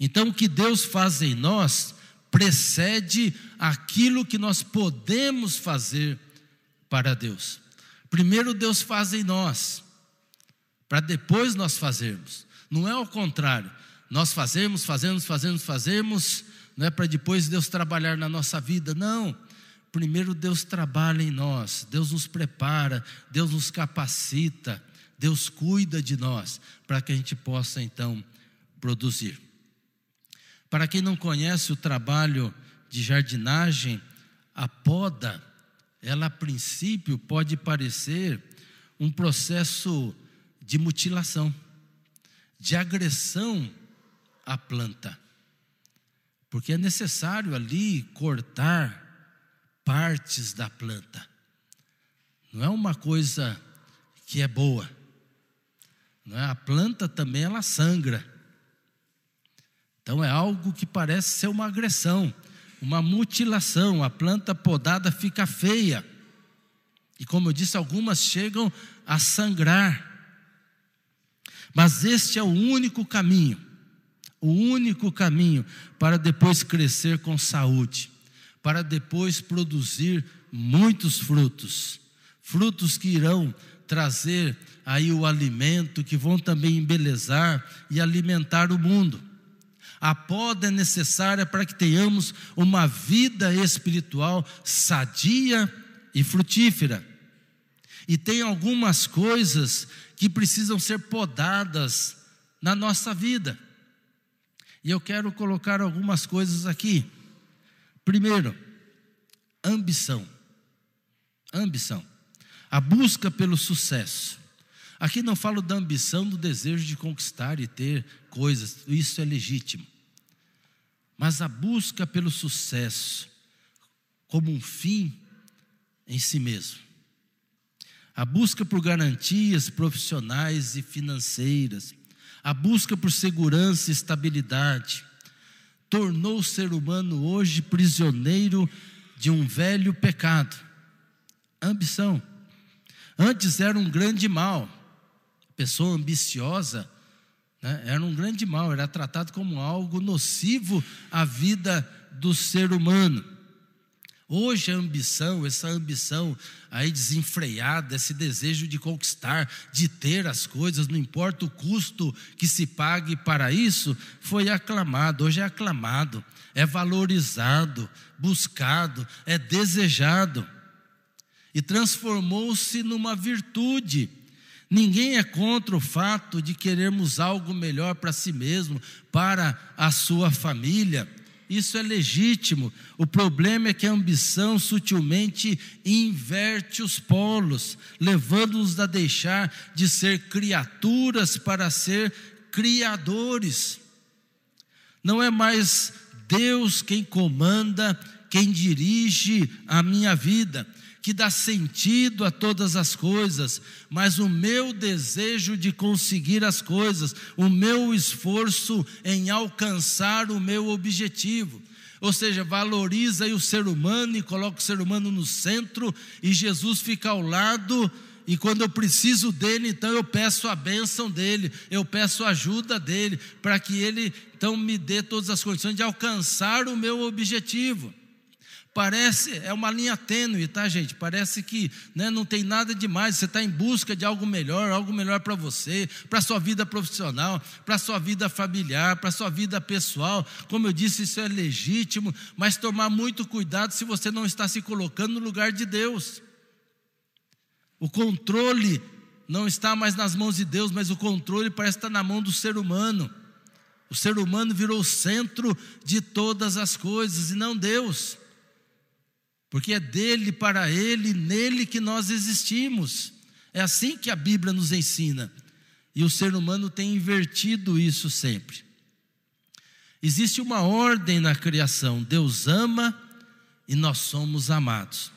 Então, 0.00 0.28
o 0.28 0.34
que 0.34 0.48
Deus 0.48 0.84
faz 0.84 1.22
em 1.22 1.34
nós 1.34 1.94
precede 2.30 3.32
aquilo 3.58 4.24
que 4.24 4.38
nós 4.38 4.62
podemos 4.62 5.56
fazer 5.56 6.18
para 6.88 7.14
Deus. 7.14 7.60
Primeiro, 8.10 8.54
Deus 8.54 8.82
faz 8.82 9.12
em 9.12 9.22
nós, 9.22 9.82
para 10.88 11.00
depois 11.00 11.54
nós 11.54 11.78
fazermos. 11.78 12.46
Não 12.70 12.88
é 12.88 12.92
ao 12.92 13.06
contrário. 13.06 13.70
Nós 14.10 14.32
fazemos, 14.32 14.84
fazemos, 14.84 15.24
fazemos, 15.24 15.62
fazemos, 15.62 16.44
não 16.76 16.86
é 16.86 16.90
para 16.90 17.06
depois 17.06 17.48
Deus 17.48 17.68
trabalhar 17.68 18.16
na 18.16 18.28
nossa 18.28 18.60
vida, 18.60 18.94
não. 18.94 19.36
Primeiro 19.92 20.34
Deus 20.34 20.64
trabalha 20.64 21.22
em 21.22 21.30
nós, 21.30 21.86
Deus 21.88 22.10
nos 22.10 22.26
prepara, 22.26 23.04
Deus 23.30 23.52
nos 23.52 23.70
capacita, 23.70 24.82
Deus 25.18 25.48
cuida 25.48 26.02
de 26.02 26.16
nós, 26.16 26.60
para 26.86 27.00
que 27.00 27.12
a 27.12 27.16
gente 27.16 27.34
possa 27.34 27.82
então 27.82 28.22
produzir. 28.80 29.40
Para 30.68 30.88
quem 30.88 31.00
não 31.00 31.16
conhece 31.16 31.72
o 31.72 31.76
trabalho 31.76 32.52
de 32.88 33.02
jardinagem, 33.02 34.00
a 34.54 34.68
poda, 34.68 35.42
ela 36.02 36.26
a 36.26 36.30
princípio 36.30 37.18
pode 37.18 37.56
parecer 37.56 38.42
um 38.98 39.10
processo 39.10 40.14
de 40.60 40.78
mutilação, 40.78 41.54
de 42.58 42.76
agressão 42.76 43.70
à 44.44 44.56
planta 44.56 45.18
porque 46.54 46.72
é 46.72 46.78
necessário 46.78 47.52
ali 47.52 48.04
cortar 48.14 49.02
partes 49.84 50.52
da 50.52 50.70
planta. 50.70 51.28
Não 52.52 52.62
é 52.62 52.68
uma 52.68 52.94
coisa 52.94 53.60
que 54.24 54.40
é 54.40 54.46
boa. 54.46 54.88
É? 56.30 56.40
A 56.40 56.54
planta 56.54 57.08
também 57.08 57.44
ela 57.44 57.62
sangra. 57.62 58.24
Então 60.02 60.22
é 60.22 60.28
algo 60.28 60.72
que 60.72 60.84
parece 60.84 61.28
ser 61.28 61.48
uma 61.48 61.66
agressão, 61.66 62.32
uma 62.80 63.00
mutilação. 63.00 64.02
A 64.02 64.10
planta 64.10 64.54
podada 64.54 65.10
fica 65.10 65.46
feia. 65.46 66.04
E 67.18 67.24
como 67.24 67.48
eu 67.48 67.52
disse, 67.52 67.76
algumas 67.76 68.20
chegam 68.20 68.72
a 69.06 69.18
sangrar. 69.18 70.12
Mas 71.74 72.04
este 72.04 72.38
é 72.38 72.42
o 72.42 72.46
único 72.46 73.04
caminho 73.04 73.64
o 74.44 74.52
único 74.52 75.10
caminho 75.10 75.64
para 75.98 76.18
depois 76.18 76.62
crescer 76.62 77.18
com 77.20 77.38
saúde, 77.38 78.10
para 78.62 78.82
depois 78.82 79.40
produzir 79.40 80.22
muitos 80.52 81.18
frutos, 81.18 81.98
frutos 82.42 82.98
que 82.98 83.08
irão 83.08 83.54
trazer 83.86 84.56
aí 84.84 85.12
o 85.12 85.24
alimento, 85.24 86.04
que 86.04 86.16
vão 86.16 86.38
também 86.38 86.76
embelezar 86.76 87.64
e 87.90 88.00
alimentar 88.00 88.72
o 88.72 88.78
mundo. 88.78 89.22
A 90.00 90.14
poda 90.14 90.68
é 90.68 90.70
necessária 90.70 91.46
para 91.46 91.64
que 91.64 91.74
tenhamos 91.74 92.34
uma 92.56 92.86
vida 92.86 93.54
espiritual 93.54 94.46
sadia 94.62 95.72
e 96.14 96.22
frutífera. 96.22 97.04
E 98.06 98.18
tem 98.18 98.42
algumas 98.42 99.06
coisas 99.06 99.88
que 100.16 100.28
precisam 100.28 100.78
ser 100.78 100.98
podadas 100.98 102.16
na 102.60 102.74
nossa 102.74 103.14
vida. 103.14 103.58
E 104.82 104.90
eu 104.90 105.00
quero 105.00 105.32
colocar 105.32 105.80
algumas 105.80 106.26
coisas 106.26 106.66
aqui. 106.66 107.10
Primeiro, 108.04 108.54
ambição. 109.64 110.28
Ambição. 111.52 112.13
A 112.74 112.80
busca 112.80 113.30
pelo 113.30 113.56
sucesso. 113.56 114.36
Aqui 114.98 115.22
não 115.22 115.36
falo 115.36 115.62
da 115.62 115.76
ambição, 115.76 116.28
do 116.28 116.36
desejo 116.36 116.84
de 116.84 116.96
conquistar 116.96 117.60
e 117.60 117.68
ter 117.68 118.04
coisas, 118.28 118.78
isso 118.88 119.20
é 119.20 119.24
legítimo. 119.24 119.86
Mas 121.16 121.40
a 121.40 121.46
busca 121.46 122.04
pelo 122.04 122.32
sucesso 122.32 123.28
como 124.26 124.50
um 124.50 124.60
fim 124.60 125.16
em 126.04 126.18
si 126.18 126.40
mesmo. 126.40 126.80
A 128.16 128.24
busca 128.24 128.64
por 128.64 128.80
garantias 128.80 129.70
profissionais 129.70 130.74
e 130.74 130.82
financeiras 130.82 131.94
a 132.44 132.52
busca 132.52 132.94
por 132.94 133.10
segurança 133.10 133.90
e 133.90 133.92
estabilidade 133.92 135.02
tornou 135.88 136.40
o 136.40 136.44
ser 136.44 136.74
humano 136.74 137.24
hoje 137.24 137.62
prisioneiro 137.62 138.68
de 139.16 139.30
um 139.30 139.46
velho 139.46 139.94
pecado, 139.94 140.54
ambição. 141.62 142.22
Antes 143.18 143.60
era 143.60 143.78
um 143.78 143.88
grande 143.88 144.28
mal, 144.28 144.68
pessoa 145.56 145.94
ambiciosa 145.94 146.90
né, 147.64 147.82
era 147.86 148.02
um 148.02 148.14
grande 148.14 148.44
mal, 148.44 148.70
era 148.70 148.86
tratado 148.86 149.32
como 149.32 149.58
algo 149.58 149.98
nocivo 149.98 150.84
à 151.10 151.24
vida 151.24 151.88
do 152.12 152.34
ser 152.34 152.74
humano. 152.74 153.24
Hoje 154.28 154.70
a 154.70 154.74
ambição, 154.74 155.46
essa 155.46 155.68
ambição 155.68 156.36
aí 156.70 156.90
desenfreada, 156.90 157.96
esse 157.96 158.12
desejo 158.12 158.68
de 158.68 158.78
conquistar, 158.78 159.50
de 159.72 159.88
ter 159.88 160.26
as 160.26 160.46
coisas, 160.46 160.88
não 160.88 160.98
importa 160.98 161.46
o 161.46 161.50
custo 161.50 162.14
que 162.36 162.46
se 162.46 162.66
pague 162.66 163.16
para 163.16 163.50
isso, 163.50 163.96
foi 164.20 164.50
aclamado. 164.50 165.24
Hoje 165.24 165.40
é 165.40 165.44
aclamado, 165.44 166.22
é 166.54 166.66
valorizado, 166.66 167.88
buscado, 168.18 169.08
é 169.24 169.38
desejado. 169.38 170.46
E 171.54 171.62
transformou-se 171.62 172.82
numa 172.82 173.14
virtude, 173.14 174.10
Ninguém 174.74 175.18
é 175.18 175.22
contra 175.22 175.76
o 175.76 175.80
fato 175.80 176.42
de 176.42 176.52
querermos 176.52 177.20
algo 177.20 177.54
melhor 177.54 177.94
para 177.94 178.12
si 178.12 178.32
mesmo, 178.32 178.82
para 179.12 179.56
a 179.76 179.92
sua 179.92 180.32
família. 180.32 181.08
Isso 181.48 181.78
é 181.78 181.82
legítimo. 181.82 182.72
O 182.98 183.06
problema 183.06 183.68
é 183.68 183.72
que 183.74 183.86
a 183.86 183.92
ambição 183.92 184.58
sutilmente 184.58 185.56
inverte 185.84 186.82
os 186.82 186.98
polos, 186.98 187.78
levando-nos 188.00 188.80
a 188.80 188.86
deixar 188.86 189.52
de 189.76 189.88
ser 189.88 190.28
criaturas 190.28 191.36
para 191.36 191.70
ser 191.70 192.12
criadores. 192.50 193.78
Não 195.04 195.22
é 195.22 195.30
mais 195.30 195.92
Deus 196.26 196.82
quem 196.82 197.04
comanda, 197.04 197.98
quem 198.30 198.50
dirige 198.50 199.48
a 199.68 199.84
minha 199.84 200.16
vida, 200.16 200.66
que 201.04 201.12
dá 201.12 201.28
sentido 201.28 202.24
a 202.24 202.30
todas 202.30 202.76
as 202.76 202.96
coisas, 202.96 203.60
mas 203.90 204.18
o 204.18 204.26
meu 204.26 204.72
desejo 204.72 205.54
de 205.54 205.70
conseguir 205.70 206.42
as 206.42 206.62
coisas, 206.62 207.14
o 207.36 207.50
meu 207.50 207.92
esforço 207.92 208.86
em 209.04 209.28
alcançar 209.28 210.30
o 210.30 210.40
meu 210.40 210.68
objetivo. 210.68 211.60
Ou 212.00 212.10
seja, 212.10 212.42
valoriza 212.42 213.26
o 213.26 213.38
ser 213.38 213.68
humano 213.68 214.16
e 214.16 214.22
coloca 214.22 214.58
o 214.58 214.62
ser 214.62 214.80
humano 214.80 215.12
no 215.12 215.26
centro, 215.26 215.94
e 216.22 216.32
Jesus 216.32 216.80
fica 216.80 217.10
ao 217.10 217.20
lado, 217.20 217.92
e 218.26 218.38
quando 218.38 218.62
eu 218.62 218.68
preciso 218.70 219.30
dele, 219.30 219.68
então 219.68 219.90
eu 219.90 220.02
peço 220.02 220.48
a 220.48 220.56
bênção 220.56 221.10
dele, 221.10 221.52
eu 221.70 221.84
peço 221.84 222.24
a 222.24 222.30
ajuda 222.30 222.80
dele, 222.80 223.20
para 223.42 223.58
que 223.58 223.78
ele 223.78 224.10
então 224.34 224.56
me 224.56 224.78
dê 224.78 225.02
todas 225.02 225.28
as 225.28 225.44
condições 225.44 225.76
de 225.76 225.82
alcançar 225.82 226.66
o 226.66 226.74
meu 226.74 227.02
objetivo. 227.02 227.92
Parece, 228.74 229.38
é 229.44 229.52
uma 229.52 229.70
linha 229.70 229.96
tênue, 229.96 230.48
tá, 230.48 230.68
gente? 230.68 230.96
Parece 230.96 231.44
que 231.44 231.70
né, 231.94 232.10
não 232.10 232.24
tem 232.24 232.42
nada 232.42 232.74
demais, 232.74 233.14
você 233.14 233.26
está 233.26 233.40
em 233.40 233.48
busca 233.48 233.94
de 233.94 234.04
algo 234.04 234.26
melhor, 234.26 234.72
algo 234.72 234.92
melhor 234.92 235.20
para 235.20 235.36
você, 235.36 235.88
para 236.10 236.18
a 236.18 236.22
sua 236.22 236.40
vida 236.40 236.66
profissional, 236.66 237.40
para 237.64 237.76
a 237.76 237.78
sua 237.78 238.00
vida 238.00 238.28
familiar, 238.28 238.96
para 238.96 239.10
a 239.10 239.12
sua 239.12 239.30
vida 239.30 239.60
pessoal. 239.60 240.26
Como 240.48 240.66
eu 240.66 240.72
disse, 240.72 241.04
isso 241.04 241.20
é 241.20 241.28
legítimo, 241.28 242.12
mas 242.36 242.56
tomar 242.56 242.90
muito 242.90 243.24
cuidado 243.24 243.70
se 243.70 243.84
você 243.84 244.10
não 244.10 244.26
está 244.26 244.48
se 244.48 244.60
colocando 244.60 245.20
no 245.20 245.24
lugar 245.24 245.52
de 245.52 245.64
Deus. 245.64 246.20
O 247.78 247.88
controle 247.88 248.82
não 249.28 249.46
está 249.46 249.76
mais 249.76 249.94
nas 249.94 250.16
mãos 250.16 250.34
de 250.34 250.44
Deus, 250.44 250.72
mas 250.72 250.90
o 250.90 250.96
controle 250.96 251.48
parece 251.48 251.78
estar 251.78 251.90
na 251.90 252.02
mão 252.02 252.20
do 252.20 252.32
ser 252.32 252.58
humano. 252.58 253.08
O 253.88 253.94
ser 253.94 254.18
humano 254.18 254.52
virou 254.52 254.80
o 254.80 254.84
centro 254.84 255.56
de 255.84 256.00
todas 256.00 256.56
as 256.56 256.76
coisas 256.76 257.30
e 257.30 257.36
não 257.36 257.56
Deus 257.56 258.18
porque 259.54 259.72
é 259.72 259.78
dele, 259.78 260.32
para 260.32 260.68
ele, 260.68 261.14
nele 261.14 261.64
que 261.64 261.78
nós 261.78 262.10
existimos. 262.10 263.12
É 263.52 263.60
assim 263.60 263.96
que 263.96 264.10
a 264.10 264.16
Bíblia 264.16 264.52
nos 264.52 264.72
ensina. 264.72 265.32
E 265.94 266.02
o 266.02 266.10
ser 266.10 266.34
humano 266.34 266.68
tem 266.68 266.96
invertido 266.96 267.78
isso 267.78 268.10
sempre. 268.10 268.64
Existe 270.02 270.40
uma 270.40 270.62
ordem 270.62 271.20
na 271.20 271.36
criação: 271.36 272.02
Deus 272.02 272.48
ama 272.48 273.00
e 273.68 273.76
nós 273.76 273.98
somos 273.98 274.50
amados. 274.50 275.12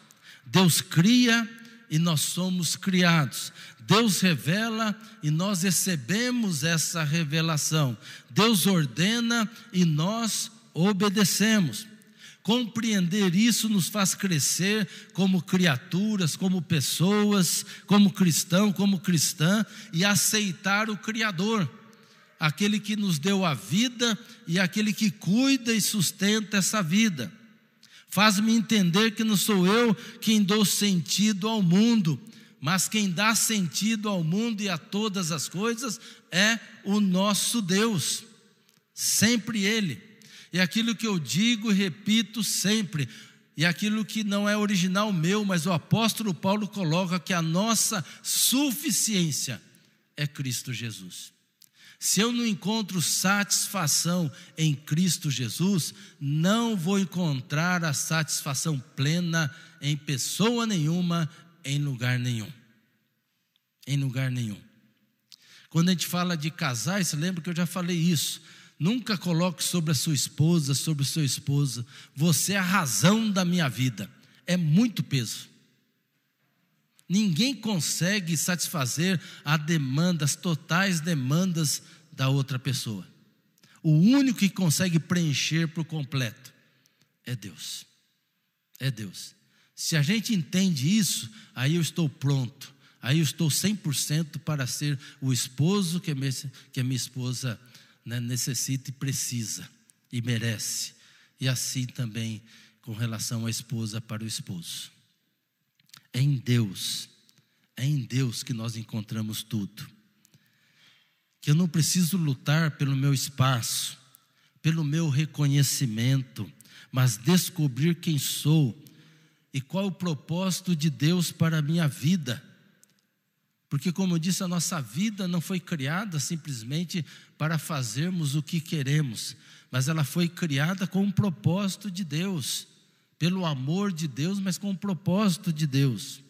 Deus 0.46 0.82
cria 0.82 1.50
e 1.89 1.98
nós 1.98 2.22
somos 2.22 2.75
criados. 2.75 3.51
Deus 3.88 4.22
revela 4.22 4.96
e 5.24 5.32
nós 5.32 5.63
recebemos 5.63 6.63
essa 6.63 7.03
revelação. 7.03 7.98
Deus 8.29 8.67
ordena 8.67 9.50
e 9.74 9.84
nós 9.84 10.51
obedecemos. 10.75 11.88
Compreender 12.48 13.36
isso 13.36 13.68
nos 13.68 13.89
faz 13.89 14.16
crescer 14.16 14.88
como 15.12 15.42
criaturas, 15.42 16.38
como 16.38 16.62
pessoas, 16.62 17.66
como 17.86 18.10
cristão, 18.10 18.72
como 18.72 19.01
cristã 19.01 19.66
e 19.92 20.06
aceitar 20.06 20.89
o 20.89 20.96
Criador, 20.96 21.70
aquele 22.39 22.80
que 22.80 22.96
nos 22.96 23.20
deu 23.20 23.44
a 23.44 23.54
vida 23.54 24.18
e 24.48 24.62
aquele 24.62 24.94
que 24.94 25.12
cuida 25.12 25.74
e 25.74 25.82
sustenta 25.82 26.56
essa 26.56 26.82
vida. 26.82 27.30
Faz-me 28.08 28.56
entender 28.56 29.12
que 29.12 29.25
não 29.25 29.36
sou 29.36 29.67
eu 29.67 29.93
quem 30.21 30.41
dou 30.41 30.63
sentido 30.63 31.50
ao 31.50 31.62
mundo, 31.62 32.17
mas 32.62 32.88
quem 32.88 33.12
dá 33.12 33.36
sentido 33.36 34.08
ao 34.08 34.24
mundo 34.24 34.62
e 34.62 34.69
a 34.69 34.78
todas 34.78 35.34
as 35.34 35.50
coisas 35.50 36.00
é 36.32 36.58
o 36.86 37.02
nosso 37.02 37.62
Deus, 37.62 38.24
sempre 38.93 39.65
Ele. 39.65 40.02
E 40.51 40.60
aquilo 40.60 40.95
que 40.95 41.05
eu 41.05 41.19
digo 41.19 41.71
repito 41.71 42.43
sempre, 42.43 43.07
e 43.55 43.65
aquilo 43.65 44.05
que 44.05 44.23
não 44.23 44.47
é 44.47 44.55
original 44.55 45.12
meu, 45.12 45.43
mas 45.43 45.65
o 45.65 45.73
apóstolo 45.73 46.33
Paulo 46.33 46.67
coloca 46.67 47.19
que 47.19 47.33
a 47.33 47.41
nossa 47.41 48.05
suficiência 48.21 49.62
é 50.15 50.27
Cristo 50.27 50.71
Jesus. 50.71 51.33
Se 51.99 52.21
eu 52.21 52.31
não 52.31 52.45
encontro 52.45 53.01
satisfação 53.01 54.31
em 54.55 54.75
Cristo 54.75 55.31
Jesus, 55.31 55.93
não 56.19 56.77
vou 56.77 56.99
encontrar 56.99 57.83
a 57.83 57.93
satisfação 57.93 58.79
plena 58.95 59.53
em 59.81 59.97
pessoa 59.97 60.67
nenhuma, 60.67 61.27
em 61.65 61.79
lugar 61.79 62.19
nenhum. 62.19 62.51
Em 63.88 63.97
lugar 63.97 64.29
nenhum. 64.29 64.62
Quando 65.69 65.89
a 65.89 65.91
gente 65.91 66.05
fala 66.05 66.38
de 66.38 66.51
casais, 66.51 67.13
lembra 67.13 67.41
que 67.41 67.49
eu 67.49 67.55
já 67.55 67.65
falei 67.65 67.97
isso. 67.97 68.41
Nunca 68.80 69.18
coloque 69.18 69.63
sobre 69.63 69.92
a 69.92 69.96
sua 69.96 70.13
esposa, 70.13 70.74
sobre 70.76 71.04
o 71.04 71.06
seu 71.06 71.24
esposo, 71.24 71.86
você 72.16 72.54
é 72.54 72.58
a 72.58 72.62
razão 72.62 73.30
da 73.32 73.44
minha 73.44 73.68
vida. 73.68 74.10
É 74.46 74.56
muito 74.56 75.04
peso. 75.04 75.50
Ninguém 77.10 77.56
consegue 77.56 78.36
satisfazer 78.38 79.20
as 79.44 79.66
demandas, 79.66 80.36
totais 80.36 81.00
demandas 81.00 81.82
da 82.12 82.30
outra 82.30 82.60
pessoa. 82.60 83.08
O 83.82 83.92
único 83.92 84.40
que 84.40 84.50
consegue 84.50 85.00
preencher 85.00 85.68
por 85.68 85.86
completo 85.86 86.54
é 87.26 87.36
Deus. 87.36 87.86
É 88.80 88.92
Deus. 88.92 89.34
Se 89.76 89.96
a 89.96 90.02
gente 90.02 90.34
entende 90.34 90.98
isso, 90.98 91.30
aí 91.56 91.76
eu 91.76 91.82
estou 91.82 92.10
pronto. 92.10 92.76
Aí 93.02 93.20
eu 93.20 93.24
estou 93.24 93.48
100% 93.48 94.40
para 94.40 94.68
ser 94.68 95.00
o 95.22 95.32
esposo 95.32 96.00
que 96.00 96.13
que 96.74 96.80
a 96.80 96.84
minha 96.84 96.96
esposa 96.98 97.60
né, 98.08 98.22
necessita 98.22 98.89
e 98.89 98.93
precisa 98.93 99.70
e 100.10 100.22
merece. 100.22 100.93
E 101.41 101.48
assim 101.50 101.86
também 101.86 102.41
com 102.82 102.93
relação 102.93 103.46
à 103.46 103.50
esposa 103.50 104.00
para 104.00 104.24
o 104.24 104.28
esposo. 104.28 104.89
É 106.13 106.22
em 106.22 106.38
Deus, 106.38 107.10
é 107.76 107.86
em 107.86 107.98
Deus 108.06 108.43
que 108.43 108.54
nós 108.54 108.78
encontramos 108.78 109.43
tudo. 109.43 109.86
Que 111.41 111.52
eu 111.52 111.56
não 111.56 111.67
preciso 111.67 112.15
lutar 112.15 112.78
pelo 112.78 112.96
meu 112.96 113.13
espaço, 113.13 113.98
pelo 114.62 114.86
meu 114.86 115.10
reconhecimento, 115.10 116.50
mas 116.89 117.17
descobrir 117.17 117.96
quem 117.96 118.17
sou 118.17 118.82
e 119.54 119.60
qual 119.60 119.88
o 119.88 119.91
propósito 119.91 120.74
de 120.74 120.89
Deus 120.89 121.30
para 121.30 121.58
a 121.58 121.62
minha 121.62 121.89
vida. 121.89 122.41
Porque, 123.70 123.91
como 123.91 124.15
eu 124.15 124.20
disse, 124.20 124.43
a 124.43 124.48
nossa 124.48 124.82
vida 124.82 125.28
não 125.28 125.41
foi 125.41 125.60
criada 125.60 126.22
simplesmente 126.22 127.06
para 127.38 127.58
fazermos 127.58 128.36
o 128.36 128.41
que 128.41 128.60
queremos, 128.60 129.36
mas 129.71 129.88
ela 129.88 130.04
foi 130.04 130.28
criada 130.28 130.88
com 130.88 131.04
um 131.04 131.12
propósito 131.12 131.91
de 131.91 132.04
Deus, 132.04 132.67
pelo 133.19 133.45
amor 133.45 133.91
de 133.91 134.08
Deus, 134.08 134.39
mas 134.39 134.58
com 134.58 134.69
um 134.71 134.76
propósito 134.76 135.52
de 135.52 135.67
Deus. 135.67 136.21